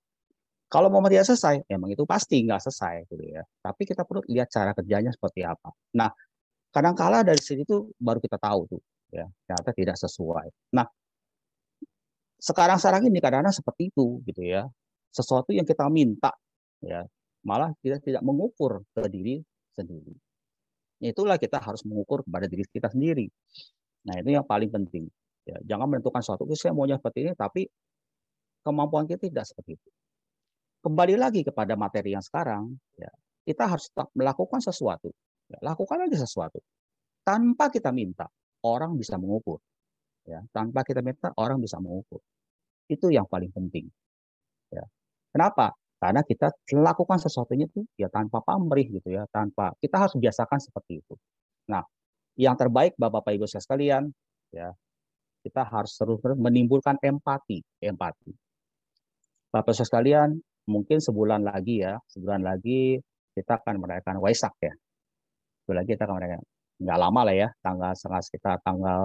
[0.67, 3.47] Kalau mau dia selesai, emang itu pasti nggak selesai gitu ya.
[3.63, 5.71] Tapi kita perlu lihat cara kerjanya seperti apa.
[5.95, 6.11] Nah,
[6.75, 8.83] kadang-kala dari situ baru kita tahu tuh
[9.15, 10.75] ya ternyata tidak sesuai.
[10.75, 10.87] Nah,
[12.43, 14.67] sekarang sekarang ini kadang-kadang seperti itu gitu ya.
[15.15, 16.35] Sesuatu yang kita minta
[16.83, 17.07] ya
[17.47, 19.39] malah kita tidak mengukur ke diri
[19.77, 20.17] sendiri.
[21.05, 23.29] Itulah kita harus mengukur kepada diri kita sendiri.
[24.09, 25.05] Nah, itu yang paling penting.
[25.45, 27.69] Ya, jangan menentukan sesuatu, saya maunya seperti ini, tapi
[28.65, 29.89] kemampuan kita tidak seperti itu.
[30.81, 33.13] Kembali lagi kepada materi yang sekarang, ya,
[33.45, 35.13] kita harus melakukan sesuatu.
[35.61, 36.61] Lakukan lagi sesuatu.
[37.25, 38.29] Tanpa kita minta,
[38.65, 39.61] orang bisa mengukur.
[40.25, 42.21] Ya, tanpa kita minta, orang bisa mengukur.
[42.89, 43.89] Itu yang paling penting.
[44.73, 44.85] Ya.
[45.33, 45.73] Kenapa?
[46.01, 51.01] Karena kita melakukan sesuatunya itu ya tanpa pamrih gitu ya, tanpa kita harus biasakan seperti
[51.01, 51.15] itu.
[51.73, 51.81] Nah,
[52.37, 54.13] yang terbaik Bapak-bapak Ibu sekalian,
[54.53, 54.69] ya,
[55.41, 58.33] kita harus terus menimbulkan empati, empati.
[59.49, 60.37] Bapak Ibu sekalian,
[60.69, 63.01] mungkin sebulan lagi ya, sebulan lagi
[63.33, 64.77] kita akan merayakan Waisak ya.
[65.65, 66.43] Sebulan lagi kita merayakan.
[66.85, 69.01] Nggak lama lah ya, tanggal setengah sekitar tanggal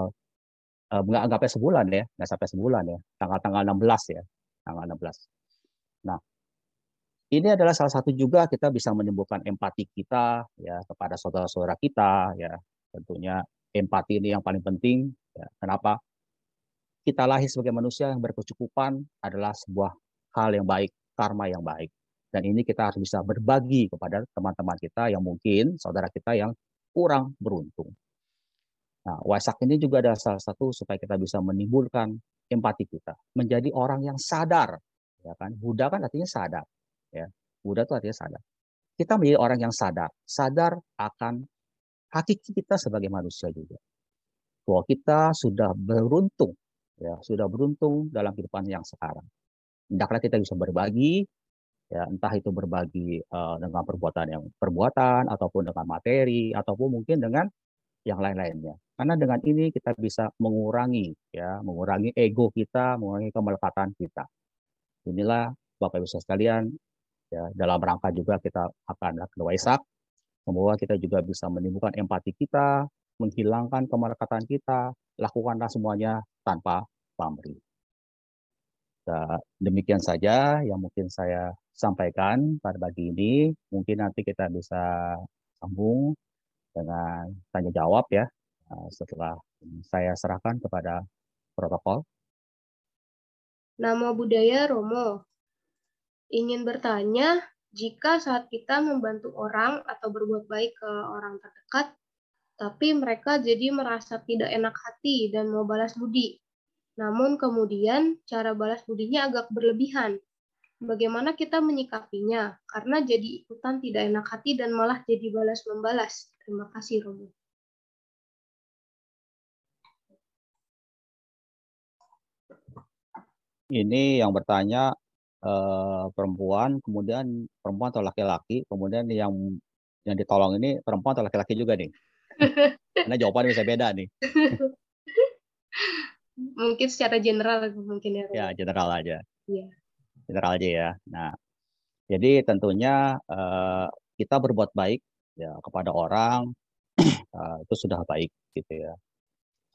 [0.92, 4.22] eh, nggak sampai sebulan ya, nggak sampai sebulan ya, tanggal tanggal 16 ya,
[4.68, 6.08] tanggal 16.
[6.08, 6.20] Nah,
[7.30, 12.58] ini adalah salah satu juga kita bisa menimbulkan empati kita ya kepada saudara-saudara kita ya
[12.90, 15.46] tentunya empati ini yang paling penting ya.
[15.62, 16.02] kenapa
[17.06, 19.92] kita lahir sebagai manusia yang berkecukupan adalah sebuah
[20.36, 21.90] hal yang baik, karma yang baik.
[22.30, 26.54] Dan ini kita harus bisa berbagi kepada teman-teman kita yang mungkin saudara kita yang
[26.94, 27.90] kurang beruntung.
[29.10, 32.14] Nah, Waisak ini juga adalah salah satu supaya kita bisa menimbulkan
[32.50, 34.78] empati kita, menjadi orang yang sadar,
[35.26, 35.58] ya kan?
[35.58, 36.66] Buddha kan artinya sadar,
[37.10, 37.26] ya.
[37.66, 38.42] Buddha itu artinya sadar.
[38.94, 41.42] Kita menjadi orang yang sadar, sadar akan
[42.14, 43.80] hakiki kita sebagai manusia juga.
[44.68, 46.54] Bahwa kita sudah beruntung
[47.00, 49.24] ya sudah beruntung dalam kehidupan yang sekarang.
[49.90, 51.26] Hendaklah kita bisa berbagi,
[51.90, 57.46] ya entah itu berbagi uh, dengan perbuatan yang perbuatan ataupun dengan materi ataupun mungkin dengan
[58.06, 58.78] yang lain-lainnya.
[58.96, 64.24] Karena dengan ini kita bisa mengurangi ya, mengurangi ego kita, mengurangi kemelekatan kita.
[65.10, 66.70] Inilah Bapak Ibu sekalian
[67.32, 69.82] ya dalam rangka juga kita akan melakukan Waisak.
[70.44, 72.90] Semoga kita juga bisa menimbulkan empati kita,
[73.22, 77.60] menghilangkan kemelekatan kita, lakukanlah semuanya tanpa pamrih.
[79.60, 83.50] Demikian saja yang mungkin saya sampaikan pada pagi ini.
[83.72, 85.16] Mungkin nanti kita bisa
[85.60, 86.16] sambung
[86.76, 88.28] dengan tanya jawab ya
[88.72, 89.36] uh, setelah
[89.88, 91.04] saya serahkan kepada
[91.56, 92.04] protokol.
[93.80, 95.24] Nama budaya Romo.
[96.30, 97.42] Ingin bertanya,
[97.74, 101.88] jika saat kita membantu orang atau berbuat baik ke orang terdekat,
[102.60, 106.38] tapi mereka jadi merasa tidak enak hati dan mau balas budi.
[107.00, 110.20] Namun kemudian cara balas budinya agak berlebihan.
[110.84, 112.60] Bagaimana kita menyikapinya?
[112.68, 116.36] Karena jadi ikutan tidak enak hati dan malah jadi balas-membalas.
[116.44, 117.32] Terima kasih, Romo.
[123.72, 124.92] Ini yang bertanya
[125.40, 129.32] eh, perempuan, kemudian perempuan atau laki-laki, kemudian yang
[130.04, 131.92] yang ditolong ini perempuan atau laki-laki juga nih.
[133.08, 134.08] Karena jawabannya bisa beda nih.
[136.56, 138.26] mungkin secara general mungkin ya.
[138.32, 139.18] Ya, general aja.
[139.48, 139.68] Iya.
[140.28, 140.90] General aja ya.
[141.10, 141.32] Nah,
[142.08, 143.88] jadi tentunya uh,
[144.20, 145.02] kita berbuat baik
[145.40, 146.52] ya kepada orang
[147.36, 148.94] uh, itu sudah baik gitu ya.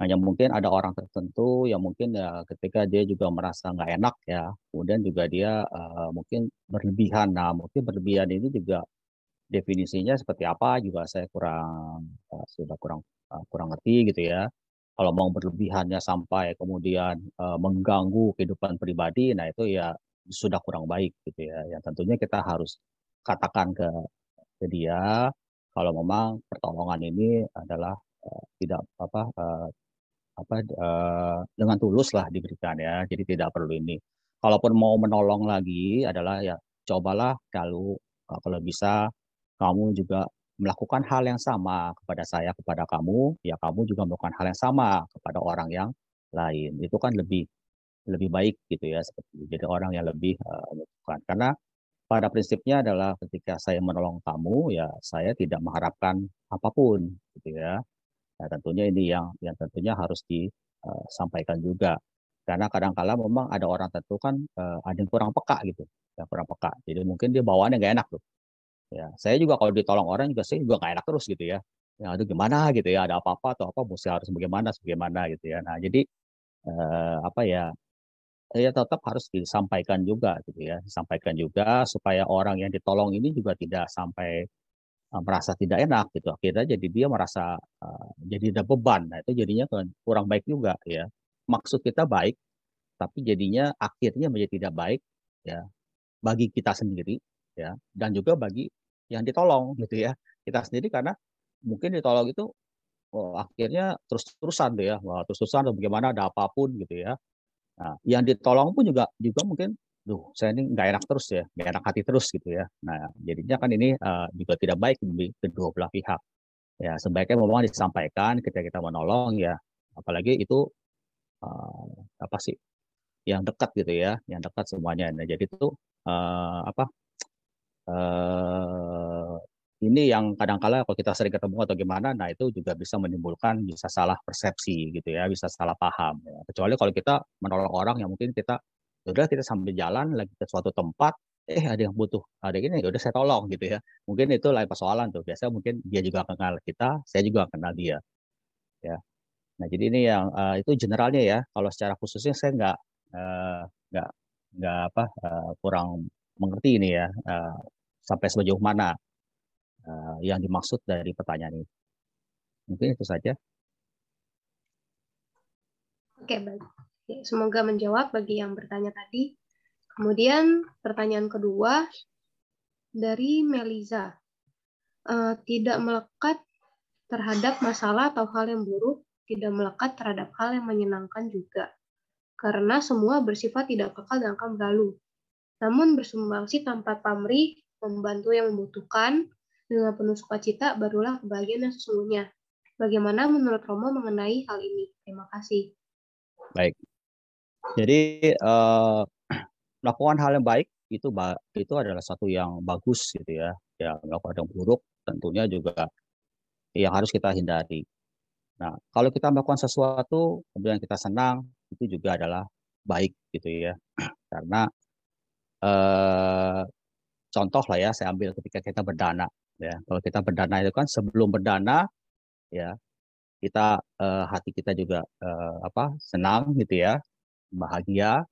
[0.02, 4.50] Hanya mungkin ada orang tertentu yang mungkin ya ketika dia juga merasa nggak enak ya,
[4.74, 7.30] kemudian juga dia uh, mungkin berlebihan.
[7.30, 8.82] Nah, mungkin berlebihan ini juga
[9.46, 13.00] definisinya seperti apa juga saya kurang uh, sudah kurang
[13.30, 14.50] uh, kurang ngerti gitu ya
[14.94, 19.90] kalau mau berlebihannya sampai kemudian uh, mengganggu kehidupan pribadi, nah itu ya
[20.30, 21.66] sudah kurang baik gitu ya.
[21.72, 22.78] Yang tentunya kita harus
[23.26, 23.88] katakan ke,
[24.62, 25.28] ke dia
[25.74, 29.68] kalau memang pertolongan ini adalah uh, tidak apa uh,
[30.34, 33.02] apa uh, dengan tulus lah diberikan ya.
[33.10, 33.98] Jadi tidak perlu ini.
[34.38, 36.54] Kalaupun mau menolong lagi adalah ya
[36.86, 37.96] cobalah kalau
[38.28, 39.08] kalau bisa
[39.58, 40.26] kamu juga
[40.58, 45.02] melakukan hal yang sama kepada saya, kepada kamu, ya kamu juga melakukan hal yang sama
[45.10, 45.90] kepada orang yang
[46.30, 46.78] lain.
[46.82, 47.46] Itu kan lebih
[48.04, 51.18] lebih baik gitu ya seperti jadi orang yang lebih uh, melakukan.
[51.26, 51.48] Karena
[52.04, 56.20] pada prinsipnya adalah ketika saya menolong kamu ya saya tidak mengharapkan
[56.52, 57.00] apa pun
[57.40, 57.80] gitu ya.
[58.38, 61.92] Nah, tentunya ini yang yang tentunya harus disampaikan eh, juga.
[62.44, 65.84] Karena kadang-kala memang ada orang tentu kan uh, ada yang kurang peka gitu
[66.18, 66.70] yang kurang peka.
[66.86, 68.22] Jadi mungkin dia bawaannya nggak enak tuh
[68.92, 71.58] Ya, saya juga kalau ditolong orang juga saya juga nggak enak terus gitu ya.
[72.00, 75.58] Ya, aduh gimana gitu ya, ada apa-apa atau apa, mesti harus bagaimana, bagaimana gitu ya.
[75.62, 76.00] Nah, jadi
[76.68, 77.70] eh, apa ya,
[78.54, 83.52] ya tetap harus disampaikan juga gitu ya, disampaikan juga supaya orang yang ditolong ini juga
[83.58, 84.46] tidak sampai
[85.14, 86.28] uh, merasa tidak enak gitu.
[86.34, 89.02] Akhirnya jadi dia merasa uh, jadi ada beban.
[89.10, 89.66] Nah, itu jadinya
[90.06, 91.06] kurang baik juga ya.
[91.50, 92.34] Maksud kita baik,
[92.98, 95.00] tapi jadinya akhirnya menjadi tidak baik
[95.44, 95.60] ya
[96.24, 97.20] bagi kita sendiri
[97.58, 97.72] ya.
[97.92, 98.68] Dan juga bagi
[99.12, 100.12] yang ditolong gitu ya
[100.44, 101.12] kita sendiri karena
[101.64, 102.44] mungkin ditolong itu
[103.14, 104.96] oh, akhirnya terus-terusan tuh ya.
[105.00, 107.14] Wah, terus-terusan atau bagaimana ada apa pun gitu ya.
[107.80, 111.68] Nah yang ditolong pun juga juga mungkin duh saya ini nggak enak terus ya nggak
[111.72, 112.64] enak hati terus gitu ya.
[112.86, 116.20] Nah jadinya kan ini uh, juga tidak baik di kedua belah pihak.
[116.82, 119.56] Ya sebaiknya memang disampaikan ketika kita menolong ya.
[119.96, 120.68] Apalagi itu
[121.42, 121.86] uh,
[122.20, 122.54] apa sih
[123.24, 125.08] yang dekat gitu ya yang dekat semuanya.
[125.10, 125.72] Nah jadi itu
[126.06, 126.84] uh, apa
[127.88, 129.36] uh,
[129.84, 133.86] ini yang kadang-kala kalau kita sering ketemu atau gimana, nah itu juga bisa menimbulkan bisa
[133.92, 136.24] salah persepsi gitu ya, bisa salah paham.
[136.24, 136.40] Ya.
[136.48, 138.56] Kecuali kalau kita menolong orang yang mungkin kita
[139.04, 141.12] ya udah kita sambil jalan lagi ke suatu tempat,
[141.44, 143.78] eh ada yang butuh, ada ini, ya udah saya tolong gitu ya.
[144.08, 145.22] Mungkin itu lain persoalan tuh.
[145.28, 148.00] Biasanya mungkin dia juga kenal kita, saya juga kenal dia.
[148.80, 148.96] Ya.
[149.60, 151.38] Nah jadi ini yang uh, itu generalnya ya.
[151.52, 152.76] Kalau secara khususnya saya nggak
[153.12, 154.08] uh, nggak
[154.58, 156.08] nggak apa uh, kurang
[156.40, 157.58] mengerti ini ya uh,
[158.04, 158.92] sampai sejauh mana
[159.88, 161.68] uh, yang dimaksud dari pertanyaan ini.
[162.68, 163.32] Mungkin itu saja.
[166.20, 166.64] Oke, baik.
[167.24, 169.36] Semoga menjawab bagi yang bertanya tadi.
[169.92, 171.84] Kemudian pertanyaan kedua
[172.92, 174.12] dari Meliza.
[175.04, 176.40] Uh, tidak melekat
[177.12, 181.76] terhadap masalah atau hal yang buruk, tidak melekat terhadap hal yang menyenangkan juga.
[182.40, 184.96] Karena semua bersifat tidak kekal dan akan berlalu
[185.64, 187.56] namun bersumbangsi tanpa pamrih,
[187.88, 189.28] membantu yang membutuhkan,
[189.68, 192.24] dengan penuh sukacita, barulah kebahagiaan yang sesungguhnya.
[192.76, 194.90] Bagaimana menurut Romo mengenai hal ini?
[195.06, 195.72] Terima kasih.
[196.52, 196.74] Baik.
[197.78, 199.02] Jadi uh,
[199.82, 201.08] melakukan hal yang baik itu
[201.56, 203.56] itu adalah satu yang bagus gitu ya.
[203.80, 205.88] Ya melakukan yang buruk tentunya juga
[206.74, 207.86] yang harus kita hindari.
[208.58, 212.44] Nah, kalau kita melakukan sesuatu kemudian kita senang itu juga adalah
[212.84, 213.74] baik gitu ya.
[214.32, 214.66] Karena
[215.62, 216.62] eh,
[217.34, 219.26] contoh lah ya saya ambil ketika kita berdana
[219.58, 221.86] ya kalau kita berdana itu kan sebelum berdana
[222.54, 222.70] ya
[223.42, 226.92] kita eh, hati kita juga eh, apa senang gitu ya
[227.50, 228.22] bahagia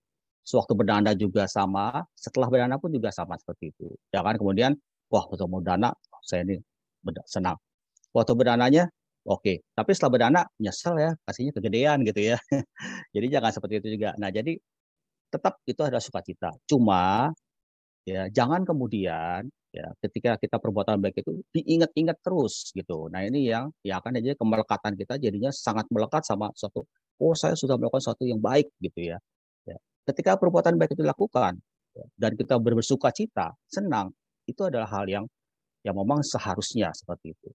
[0.43, 3.87] sewaktu berdana juga sama, setelah berdana pun juga sama seperti itu.
[4.11, 4.75] Ya kan kemudian
[5.11, 5.95] wah waktu mau dana
[6.27, 6.59] saya ini
[7.27, 7.59] senang.
[8.13, 8.85] Waktu berdananya
[9.27, 12.37] oke, tapi setelah berdana nyesel ya kasihnya kegedean gitu ya.
[13.15, 14.15] jadi jangan seperti itu juga.
[14.19, 14.53] Nah jadi
[15.33, 16.51] tetap itu adalah sukacita.
[16.69, 17.31] Cuma
[18.03, 23.09] ya jangan kemudian ya ketika kita perbuatan baik itu diingat-ingat terus gitu.
[23.09, 26.85] Nah ini yang ya akan aja kemelekatan kita jadinya sangat melekat sama suatu
[27.23, 29.19] oh saya sudah melakukan sesuatu yang baik gitu ya.
[29.65, 29.79] ya.
[30.11, 31.55] Ketika perbuatan baik itu dilakukan
[31.95, 34.11] ya, dan kita bersuka cita, senang,
[34.51, 35.25] itu adalah hal yang
[35.87, 37.49] yang memang seharusnya seperti itu.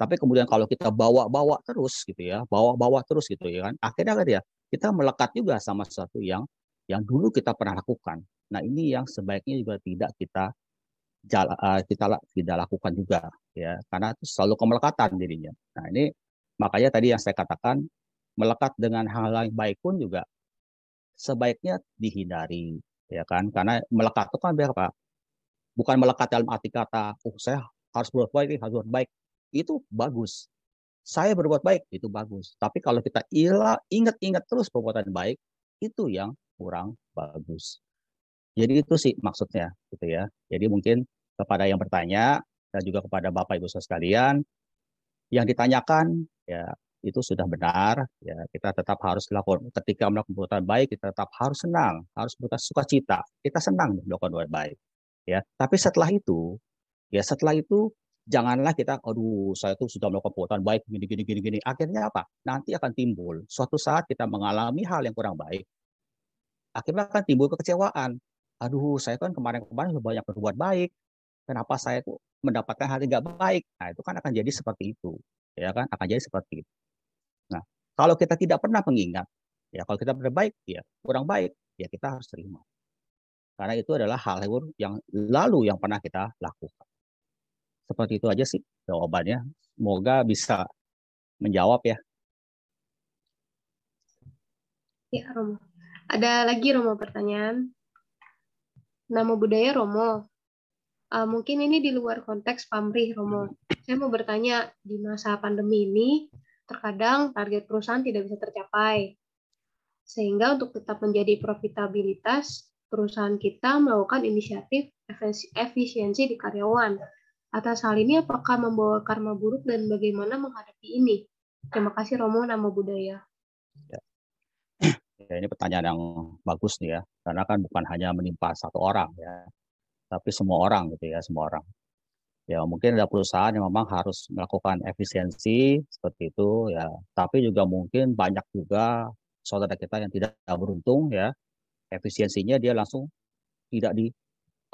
[0.00, 4.26] Tapi kemudian kalau kita bawa-bawa terus gitu ya, bawa-bawa terus gitu ya kan, akhirnya kan
[4.26, 4.40] ya
[4.72, 6.40] kita melekat juga sama sesuatu yang
[6.90, 8.18] yang dulu kita pernah lakukan.
[8.50, 10.50] Nah ini yang sebaiknya juga tidak kita
[11.30, 13.20] uh, kita tidak lakukan juga
[13.54, 15.52] ya, karena itu selalu kemelekatan jadinya.
[15.78, 16.10] Nah ini
[16.58, 17.86] makanya tadi yang saya katakan
[18.34, 20.26] melekat dengan hal yang baik pun juga
[21.14, 23.54] sebaiknya dihindari ya kan?
[23.54, 24.90] Karena melekat itu kan apa?
[25.78, 27.62] Bukan melekat dalam arti kata oh saya
[27.94, 29.08] harus berbuat baik harus berbuat baik.
[29.54, 30.50] Itu bagus.
[31.06, 32.58] Saya berbuat baik itu bagus.
[32.58, 33.22] Tapi kalau kita
[33.88, 35.38] ingat-ingat terus perbuatan baik
[35.80, 37.80] itu yang kurang bagus.
[38.52, 40.28] Jadi itu sih maksudnya gitu ya.
[40.52, 41.08] Jadi mungkin
[41.40, 44.44] kepada yang bertanya dan juga kepada bapak ibu sekalian
[45.32, 46.68] yang ditanyakan ya
[47.00, 51.56] itu sudah benar ya kita tetap harus lakukan ketika melakukan perbuatan baik kita tetap harus
[51.64, 53.20] senang harus bersuka sukacita.
[53.40, 54.76] Kita senang melakukan perbuatan baik
[55.24, 55.40] ya.
[55.40, 56.60] Tapi setelah itu
[57.08, 57.88] ya setelah itu
[58.28, 61.58] janganlah kita aduh saya tuh sudah melakukan perbuatan baik gini gini gini gini.
[61.64, 62.28] Akhirnya apa?
[62.44, 65.64] Nanti akan timbul suatu saat kita mengalami hal yang kurang baik
[66.76, 68.18] akhirnya akan timbul kekecewaan
[68.60, 70.90] aduh saya kan kemarin-kemarin sudah banyak berbuat baik
[71.48, 72.04] kenapa saya
[72.44, 75.16] mendapatkan hal yang nggak baik nah itu kan akan jadi seperti itu
[75.56, 76.72] ya kan akan jadi seperti itu
[77.50, 77.62] Nah,
[77.98, 79.26] kalau kita tidak pernah mengingat,
[79.74, 82.62] ya kalau kita berbaik, ya kurang baik, ya kita harus terima.
[83.58, 84.40] Karena itu adalah hal
[84.80, 86.86] yang lalu yang pernah kita lakukan.
[87.84, 89.44] Seperti itu aja sih jawabannya.
[89.76, 90.64] Semoga bisa
[91.42, 91.98] menjawab ya.
[95.10, 95.69] Ya, Romo.
[96.10, 97.70] Ada lagi Romo pertanyaan.
[99.14, 100.26] Nama budaya Romo.
[101.06, 103.54] Uh, mungkin ini di luar konteks pamrih Romo.
[103.86, 106.26] Saya mau bertanya di masa pandemi ini
[106.66, 109.14] terkadang target perusahaan tidak bisa tercapai.
[110.02, 114.90] Sehingga untuk tetap menjadi profitabilitas, perusahaan kita melakukan inisiatif
[115.54, 116.98] efisiensi di karyawan.
[117.54, 121.22] Atas hal ini apakah membawa karma buruk dan bagaimana menghadapi ini?
[121.70, 123.22] Terima kasih Romo Nama Budaya.
[123.86, 124.00] Ya.
[125.28, 126.00] Ya ini pertanyaan yang
[126.48, 129.34] bagus nih ya, karena kan bukan hanya menimpa satu orang ya,
[130.12, 131.64] tapi semua orang gitu ya, semua orang.
[132.50, 136.82] Ya mungkin ada perusahaan yang memang harus melakukan efisiensi seperti itu ya.
[137.14, 139.06] Tapi juga mungkin banyak juga
[139.46, 141.30] saudara kita yang tidak beruntung ya
[141.94, 143.06] efisiensinya dia langsung
[143.70, 144.10] tidak di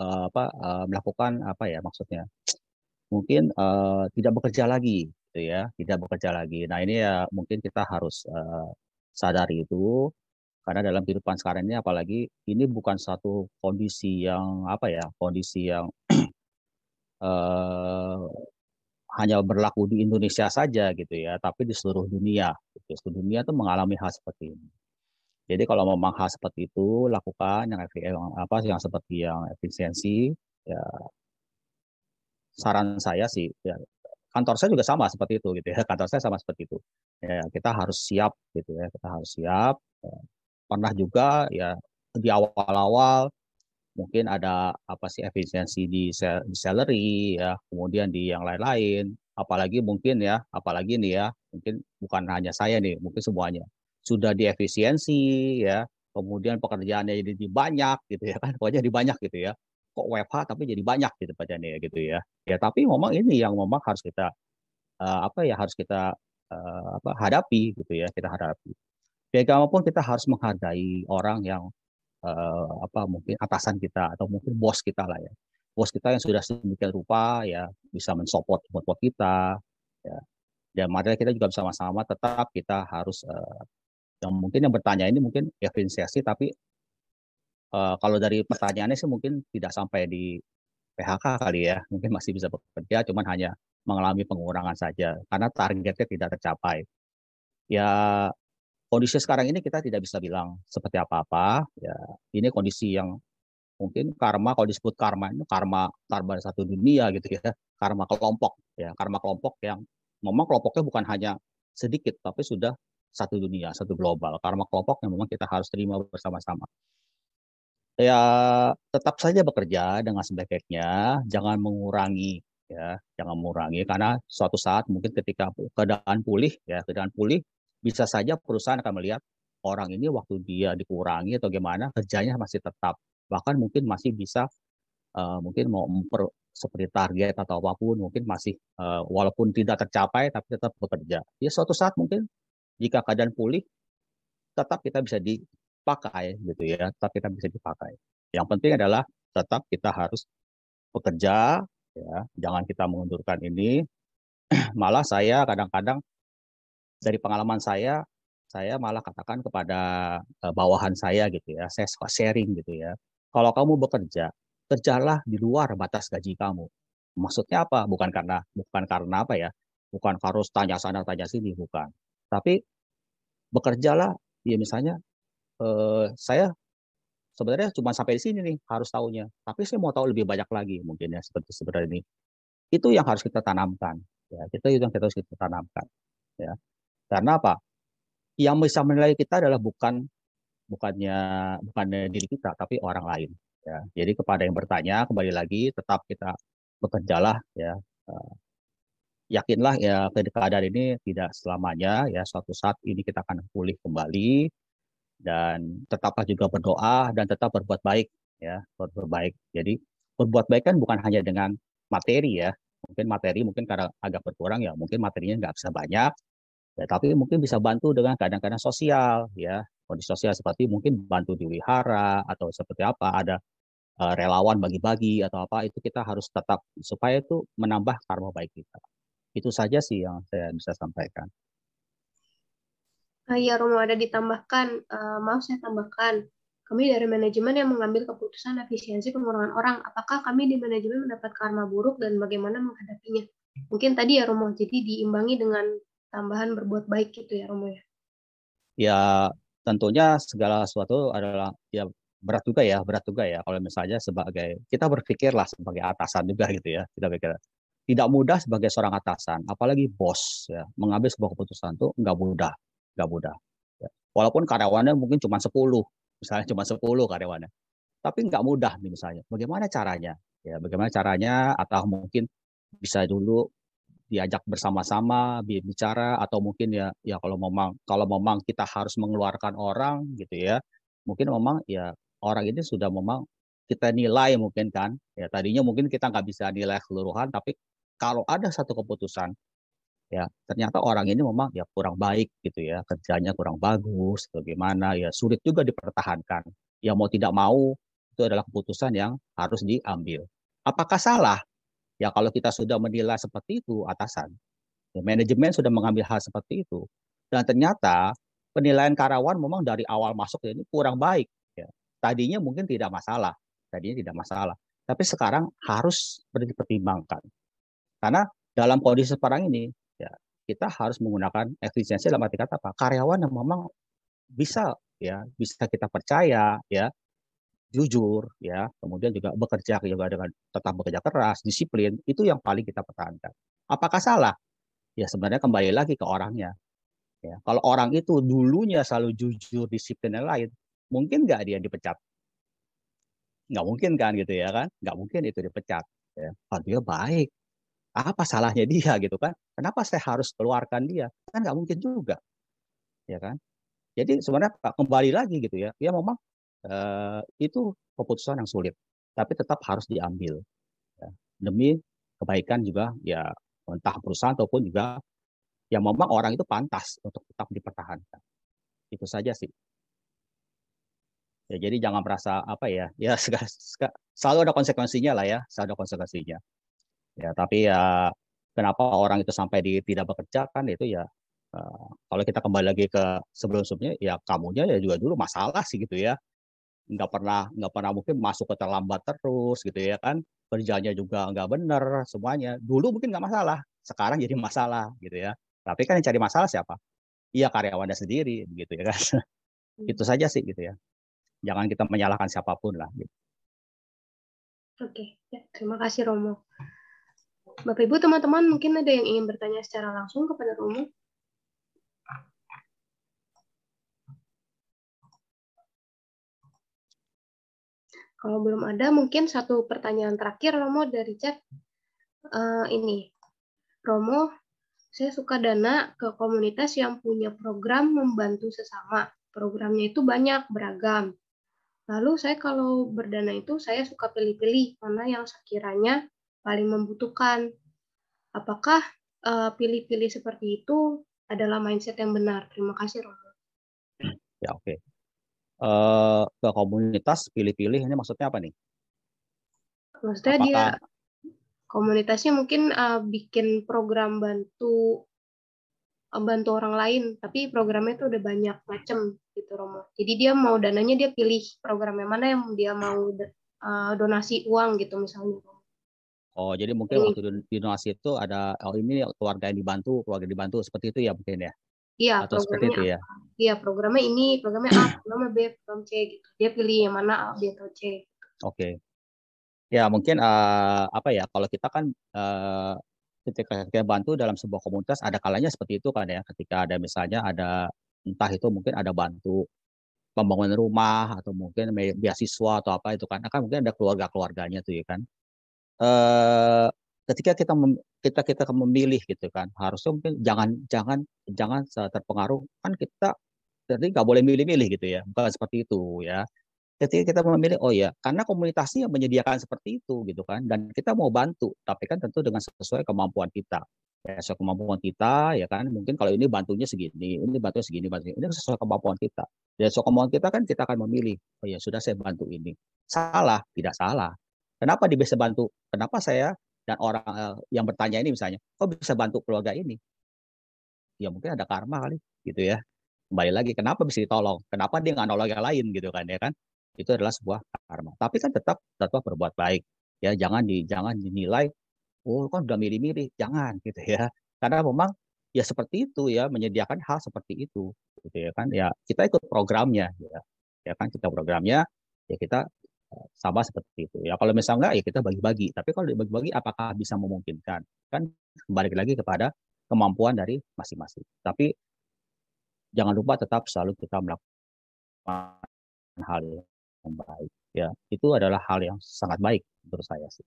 [0.00, 2.24] uh, apa uh, melakukan apa ya maksudnya
[3.12, 6.64] mungkin uh, tidak bekerja lagi gitu ya tidak bekerja lagi.
[6.64, 8.72] Nah ini ya mungkin kita harus uh,
[9.12, 10.08] sadari itu
[10.66, 15.86] karena dalam kehidupan sekarang ini apalagi ini bukan satu kondisi yang apa ya kondisi yang
[17.26, 18.18] eh,
[19.16, 22.52] hanya berlaku di Indonesia saja gitu ya, tapi di seluruh dunia.
[22.74, 22.92] Gitu.
[23.00, 24.68] Seluruh dunia itu mengalami hal seperti ini.
[25.46, 30.34] Jadi kalau memang hal seperti itu lakukan yang, yang apa yang seperti yang efisiensi
[30.66, 30.82] ya
[32.50, 33.78] saran saya sih ya
[34.34, 36.78] kantor saya juga sama seperti itu gitu ya kantor saya sama seperti itu
[37.22, 40.16] ya kita harus siap gitu ya kita harus siap ya.
[40.70, 41.74] Pernah juga ya
[42.16, 43.30] di awal-awal
[43.96, 46.12] mungkin ada apa sih efisiensi di,
[46.52, 52.52] salary ya, kemudian di yang lain-lain, apalagi mungkin ya, apalagi nih ya, mungkin bukan hanya
[52.52, 53.64] saya nih, mungkin semuanya
[54.06, 55.20] sudah diefisiensi
[55.66, 55.82] ya,
[56.14, 59.52] kemudian pekerjaannya jadi banyak gitu ya kan, pokoknya jadi banyak gitu ya.
[59.96, 62.20] Kok WFH tapi jadi banyak gitu pekerjaannya gitu ya.
[62.44, 64.28] Ya tapi memang ini yang memang harus kita
[65.02, 66.14] uh, apa ya harus kita
[66.52, 68.70] uh, apa hadapi gitu ya, kita hadapi.
[69.36, 71.68] Bagaimanapun kita harus menghargai orang yang
[72.24, 75.32] uh, apa mungkin atasan kita atau mungkin bos kita lah ya.
[75.76, 79.60] Bos kita yang sudah sedemikian rupa ya bisa mensupport buat kita
[80.08, 80.18] ya.
[80.72, 83.60] Dan materi kita juga bersama-sama tetap kita harus uh,
[84.24, 86.48] yang mungkin yang bertanya ini mungkin efisiensi tapi
[87.76, 90.40] uh, kalau dari pertanyaannya sih mungkin tidak sampai di
[90.96, 91.84] PHK kali ya.
[91.92, 93.50] Mungkin masih bisa bekerja cuman hanya
[93.84, 96.88] mengalami pengurangan saja karena targetnya tidak tercapai.
[97.68, 97.88] Ya
[98.90, 101.66] kondisi sekarang ini kita tidak bisa bilang seperti apa-apa.
[101.78, 101.96] Ya,
[102.34, 103.18] ini kondisi yang
[103.76, 108.92] mungkin karma kalau disebut karma itu karma karma satu dunia gitu ya, karma kelompok ya,
[108.96, 109.84] karma kelompok yang
[110.24, 111.32] memang kelompoknya bukan hanya
[111.76, 112.72] sedikit tapi sudah
[113.12, 114.36] satu dunia, satu global.
[114.44, 116.68] Karma kelompok yang memang kita harus terima bersama-sama.
[117.96, 118.20] ya
[118.92, 125.48] tetap saja bekerja dengan sebaik-baiknya, jangan mengurangi ya, jangan mengurangi karena suatu saat mungkin ketika
[125.72, 127.40] keadaan pulih ya, keadaan pulih
[127.86, 129.22] bisa saja perusahaan akan melihat
[129.62, 132.98] orang ini waktu dia dikurangi atau gimana kerjanya masih tetap.
[133.30, 134.50] Bahkan mungkin masih bisa
[135.14, 140.34] uh, mungkin mau memper, seperti target atau apa pun mungkin masih uh, walaupun tidak tercapai
[140.34, 141.22] tapi tetap bekerja.
[141.38, 142.26] Ya suatu saat mungkin
[142.82, 143.62] jika keadaan pulih
[144.58, 146.90] tetap kita bisa dipakai gitu ya.
[146.90, 147.94] Tetap kita bisa dipakai.
[148.34, 150.26] Yang penting adalah tetap kita harus
[150.90, 151.62] bekerja
[151.94, 152.18] ya.
[152.34, 153.86] Jangan kita mengundurkan ini.
[154.80, 156.02] Malah saya kadang-kadang
[157.02, 158.04] dari pengalaman saya
[158.46, 159.80] saya malah katakan kepada
[160.22, 162.94] uh, bawahan saya gitu ya saya suka sharing gitu ya
[163.34, 164.30] kalau kamu bekerja
[164.70, 166.66] kerjalah di luar batas gaji kamu
[167.18, 169.50] maksudnya apa bukan karena bukan karena apa ya
[169.90, 171.88] bukan harus tanya sana tanya sini bukan
[172.28, 172.60] tapi
[173.54, 174.98] bekerjalah ya misalnya
[175.62, 176.52] eh, saya
[177.36, 179.28] sebenarnya cuma sampai di sini nih harus tahunya.
[179.44, 182.00] Tapi saya mau tahu lebih banyak lagi mungkin ya seperti sebenarnya ini.
[182.72, 184.00] Itu yang harus kita tanamkan.
[184.32, 185.86] Ya, kita itu yang kita harus kita tanamkan.
[186.40, 186.52] Ya.
[187.10, 187.54] Karena apa?
[188.36, 190.04] Yang bisa menilai kita adalah bukan
[190.66, 191.18] bukannya
[191.62, 193.30] bukan diri kita tapi orang lain.
[193.66, 193.78] Ya.
[193.98, 196.34] Jadi kepada yang bertanya kembali lagi tetap kita
[196.82, 197.74] bekerjalah ya.
[198.06, 198.32] Uh,
[199.26, 204.46] yakinlah ya keadaan ini tidak selamanya ya suatu saat ini kita akan pulih kembali
[205.18, 208.06] dan tetaplah juga berdoa dan tetap berbuat baik
[208.38, 209.74] ya berbuat baik jadi
[210.14, 211.50] berbuat baik kan bukan hanya dengan
[211.90, 212.54] materi ya
[212.86, 216.12] mungkin materi mungkin karena agak berkurang ya mungkin materinya nggak bisa banyak
[216.76, 221.48] ya tapi mungkin bisa bantu dengan kadang-kadang sosial ya kondisi sosial seperti mungkin bantu di
[221.48, 223.36] wihara atau seperti apa ada
[224.00, 228.78] uh, relawan bagi-bagi atau apa itu kita harus tetap supaya itu menambah karma baik kita
[229.32, 231.28] itu saja sih yang saya bisa sampaikan
[233.26, 236.30] Uh, ya, Romo ada ditambahkan, uh, maaf saya tambahkan,
[236.62, 239.76] kami dari manajemen yang mengambil keputusan efisiensi pengurangan orang.
[239.82, 243.26] Apakah kami di manajemen mendapat karma buruk dan bagaimana menghadapinya?
[243.66, 245.66] Mungkin tadi ya Romo, jadi diimbangi dengan
[246.16, 247.82] tambahan berbuat baik gitu ya Romo ya?
[248.80, 249.00] Ya
[249.60, 251.84] tentunya segala sesuatu adalah ya
[252.24, 253.44] berat juga ya, berat juga ya.
[253.44, 257.36] Kalau misalnya sebagai kita berpikirlah sebagai atasan juga gitu ya, kita pikir
[257.86, 262.52] tidak mudah sebagai seorang atasan, apalagi bos ya mengambil sebuah keputusan itu nggak mudah
[262.96, 263.36] nggak mudah.
[263.78, 263.88] Ya.
[264.16, 265.84] Walaupun karyawannya mungkin cuma 10,
[266.24, 267.50] misalnya cuma 10 karyawannya.
[268.00, 269.22] Tapi nggak mudah misalnya.
[269.28, 270.16] Bagaimana caranya?
[270.40, 272.24] Ya, bagaimana caranya atau mungkin
[272.80, 273.50] bisa dulu
[274.06, 280.06] diajak bersama-sama bicara atau mungkin ya ya kalau memang kalau memang kita harus mengeluarkan orang
[280.14, 280.56] gitu ya
[281.06, 283.26] mungkin memang ya orang ini sudah memang
[283.66, 284.94] kita nilai mungkin kan.
[285.18, 287.58] Ya tadinya mungkin kita nggak bisa nilai keseluruhan tapi
[287.98, 289.34] kalau ada satu keputusan
[290.06, 295.10] ya ternyata orang ini memang ya kurang baik gitu ya kerjanya kurang bagus bagaimana ya
[295.10, 296.46] sulit juga dipertahankan.
[296.84, 297.74] Ya mau tidak mau
[298.14, 300.24] itu adalah keputusan yang harus diambil.
[300.62, 301.38] Apakah salah
[301.96, 304.32] ya kalau kita sudah menilai seperti itu atasan
[304.92, 306.84] ya, manajemen sudah mengambil hal seperti itu.
[307.26, 308.14] Dan ternyata
[308.54, 311.26] penilaian karyawan memang dari awal masuk ini kurang baik
[311.58, 311.66] ya.
[311.98, 313.34] Tadinya mungkin tidak masalah
[313.70, 314.56] tadinya tidak masalah.
[314.86, 317.20] Tapi sekarang harus dipertimbangkan.
[317.98, 318.22] Karena
[318.54, 319.68] dalam kondisi sekarang ini
[320.46, 322.70] kita harus menggunakan efisiensi dalam arti kata apa?
[322.78, 323.66] Karyawan yang memang
[324.30, 326.86] bisa ya, bisa kita percaya ya,
[327.74, 332.80] jujur ya, kemudian juga bekerja juga dengan tetap bekerja keras, disiplin, itu yang paling kita
[332.82, 333.32] pertahankan.
[333.68, 334.34] Apakah salah?
[334.96, 336.54] Ya sebenarnya kembali lagi ke orangnya.
[337.24, 340.48] Ya, kalau orang itu dulunya selalu jujur, disiplin dan lain,
[340.92, 341.96] mungkin nggak dia dipecat?
[343.50, 344.68] Nggak mungkin kan gitu ya kan?
[344.82, 345.84] Nggak mungkin itu dipecat.
[346.16, 346.30] Ya.
[346.48, 347.28] Kalau dia baik,
[347.96, 349.32] apa salahnya dia gitu kan?
[349.56, 351.06] Kenapa saya harus keluarkan dia?
[351.32, 352.16] Kan nggak mungkin juga,
[353.10, 353.36] ya kan?
[353.98, 356.16] Jadi sebenarnya kembali lagi gitu ya, ya memang
[356.66, 358.74] uh, itu keputusan yang sulit,
[359.16, 360.42] tapi tetap harus diambil
[361.00, 361.08] ya.
[361.40, 361.78] demi
[362.20, 363.28] kebaikan juga ya
[363.66, 365.00] entah perusahaan ataupun juga
[365.72, 368.20] yang memang orang itu pantas untuk tetap dipertahankan.
[368.90, 369.50] Itu saja sih.
[371.46, 373.14] Ya, jadi jangan merasa apa ya, ya
[374.20, 376.38] selalu ada konsekuensinya lah ya, selalu ada konsekuensinya.
[377.16, 378.10] Ya, tapi ya
[378.56, 381.04] kenapa orang itu sampai di tidak bekerja kan itu ya
[381.54, 385.94] uh, kalau kita kembali lagi ke sebelum-sebelumnya ya kamunya ya juga dulu masalah sih gitu
[385.98, 386.18] ya.
[386.86, 390.22] Nggak pernah nggak pernah mungkin masuk ke terlambat terus gitu ya kan.
[390.46, 392.58] Kerjanya juga nggak benar semuanya.
[392.62, 395.34] Dulu mungkin nggak masalah, sekarang jadi masalah gitu ya.
[395.66, 396.78] Tapi kan yang cari masalah siapa?
[397.34, 399.00] Iya karyawannya sendiri gitu ya kan.
[399.92, 400.74] itu saja sih gitu ya.
[401.44, 402.88] Jangan kita menyalahkan siapa pun lah.
[402.96, 403.12] Gitu.
[404.76, 406.44] Oke, ya, terima kasih Romo.
[407.64, 410.92] Bapak Ibu teman-teman mungkin ada yang ingin bertanya secara langsung kepada Romo.
[418.26, 421.38] Kalau belum ada, mungkin satu pertanyaan terakhir Romo dari chat.
[422.26, 423.06] Uh, ini,
[423.86, 424.34] Romo,
[424.90, 429.06] saya suka dana ke komunitas yang punya program membantu sesama.
[429.30, 431.14] Programnya itu banyak, beragam.
[431.86, 436.10] Lalu saya kalau berdana itu saya suka pilih-pilih mana yang sekiranya
[436.42, 437.54] paling membutuhkan.
[438.34, 438.82] Apakah
[439.22, 442.50] eh, pilih-pilih uh, seperti itu adalah mindset yang benar?
[442.50, 443.30] Terima kasih, Romo.
[444.42, 444.66] Ya, oke.
[444.66, 444.95] Okay.
[445.56, 448.52] Uh, ke komunitas pilih-pilih ini maksudnya apa nih?
[450.04, 450.44] Maksudnya Apakah...
[450.44, 450.64] dia
[451.64, 455.08] komunitasnya mungkin uh, bikin program bantu
[456.12, 458.98] bantu orang lain, tapi programnya itu udah banyak macam
[459.36, 459.88] gitu Romo.
[459.96, 464.96] Jadi dia mau dananya dia pilih programnya mana yang dia mau uh, donasi uang gitu
[465.00, 465.40] misalnya.
[466.36, 470.92] Oh, jadi mungkin waktu donasi itu ada oh ini keluarga yang dibantu, keluarga dibantu seperti
[470.92, 471.52] itu ya mungkin ya.
[471.96, 472.98] Iya, Atau seperti itu ya.
[473.36, 476.28] Iya, programnya ini, programnya A, programnya B, program C gitu.
[476.40, 478.04] Dia pilih yang mana A, B atau C.
[478.44, 478.52] Oke.
[478.52, 478.72] Okay.
[479.68, 482.78] Ya, mungkin uh, apa ya kalau kita kan uh,
[483.26, 487.26] ketika kita bantu dalam sebuah komunitas ada kalanya seperti itu kan ya ketika ada misalnya
[487.26, 487.66] ada
[488.06, 489.50] entah itu mungkin ada bantu
[490.14, 494.84] pembangunan rumah atau mungkin beasiswa atau apa itu kan akan mungkin ada keluarga-keluarganya tuh ya
[494.86, 495.00] kan
[495.82, 496.66] eh
[497.06, 500.98] ketika kita mem, kita kita memilih gitu kan harusnya mungkin jangan jangan
[501.30, 503.14] jangan terpengaruh kan kita
[503.66, 506.22] jadi nggak boleh milih-milih gitu ya bukan seperti itu ya.
[506.76, 511.08] Ketika kita memilih oh ya karena komunitasnya menyediakan seperti itu gitu kan dan kita mau
[511.08, 513.64] bantu tapi kan tentu dengan sesuai kemampuan kita.
[514.06, 518.14] Ya sesuai kemampuan kita ya kan mungkin kalau ini bantunya segini ini bantunya segini bantunya
[518.14, 519.24] ini sesuai kemampuan kita.
[519.56, 522.52] Dan sesuai kemampuan kita kan kita akan memilih oh ya sudah saya bantu ini.
[522.86, 524.12] Salah tidak salah.
[524.60, 525.48] Kenapa bisa bantu?
[525.72, 526.36] Kenapa saya
[526.66, 529.78] dan orang eh, yang bertanya ini misalnya kok bisa bantu keluarga ini
[531.00, 531.96] ya mungkin ada karma kali
[532.26, 532.58] gitu ya
[533.12, 536.32] kembali lagi kenapa bisa ditolong kenapa dia nggak nolong yang lain gitu kan ya kan
[536.76, 537.92] itu adalah sebuah karma.
[537.96, 539.64] Tapi kan tetap tetap berbuat baik.
[540.04, 541.48] Ya, jangan di jangan dinilai
[542.06, 544.06] oh kan udah milih-milih, jangan gitu ya.
[544.40, 544.90] Karena memang
[545.36, 547.72] ya seperti itu ya menyediakan hal seperti itu
[548.04, 548.46] gitu ya kan.
[548.52, 550.20] Ya kita ikut programnya ya.
[550.68, 551.64] Ya kan kita programnya
[552.10, 552.46] ya kita
[553.16, 553.98] sama seperti itu.
[554.06, 555.46] Ya kalau misalnya enggak ya kita bagi-bagi.
[555.52, 557.60] Tapi kalau dibagi-bagi apakah bisa memungkinkan?
[557.90, 558.08] Kan
[558.46, 559.32] kembali lagi kepada
[559.66, 561.02] kemampuan dari masing-masing.
[561.20, 561.50] Tapi
[562.76, 565.40] jangan lupa tetap selalu kita melakukan
[566.04, 566.22] hal
[566.84, 570.26] yang baik ya itu adalah hal yang sangat baik menurut saya sih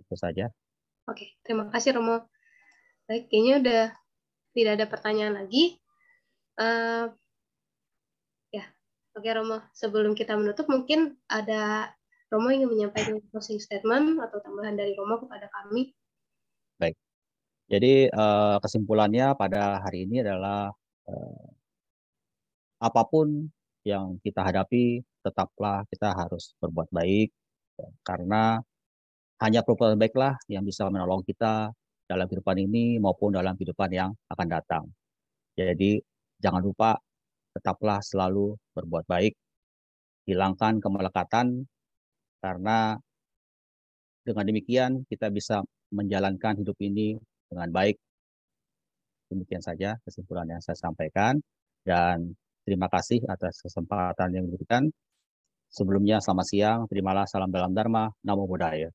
[0.00, 0.48] itu saja
[1.04, 2.24] oke terima kasih Romo
[3.04, 3.84] baik kayaknya udah
[4.56, 5.76] tidak ada pertanyaan lagi
[6.56, 7.12] uh,
[9.18, 11.90] oke Romo sebelum kita menutup mungkin ada
[12.30, 15.90] Romo ingin menyampaikan closing statement atau tambahan dari Romo kepada kami?
[16.78, 16.94] Baik.
[17.66, 20.70] Jadi uh, kesimpulannya pada hari ini adalah
[21.10, 21.46] uh,
[22.78, 23.48] apa pun
[23.82, 27.32] yang kita hadapi, tetaplah kita harus berbuat baik,
[27.80, 28.60] ya, karena
[29.40, 31.72] hanya perbuatan baiklah yang bisa menolong kita
[32.04, 34.84] dalam kehidupan ini maupun dalam kehidupan yang akan datang.
[35.56, 35.98] Jadi
[36.38, 37.00] jangan lupa
[37.58, 39.34] tetaplah selalu berbuat baik,
[40.30, 41.66] hilangkan kemelekatan,
[42.38, 42.94] karena
[44.22, 47.18] dengan demikian kita bisa menjalankan hidup ini
[47.50, 47.98] dengan baik.
[49.28, 51.36] Demikian saja kesimpulan yang saya sampaikan.
[51.84, 52.32] Dan
[52.68, 54.92] Terima kasih atas kesempatan yang diberikan.
[55.72, 58.92] Sebelumnya selamat siang, terimalah salam dalam Dharma, Namo Buddhaya.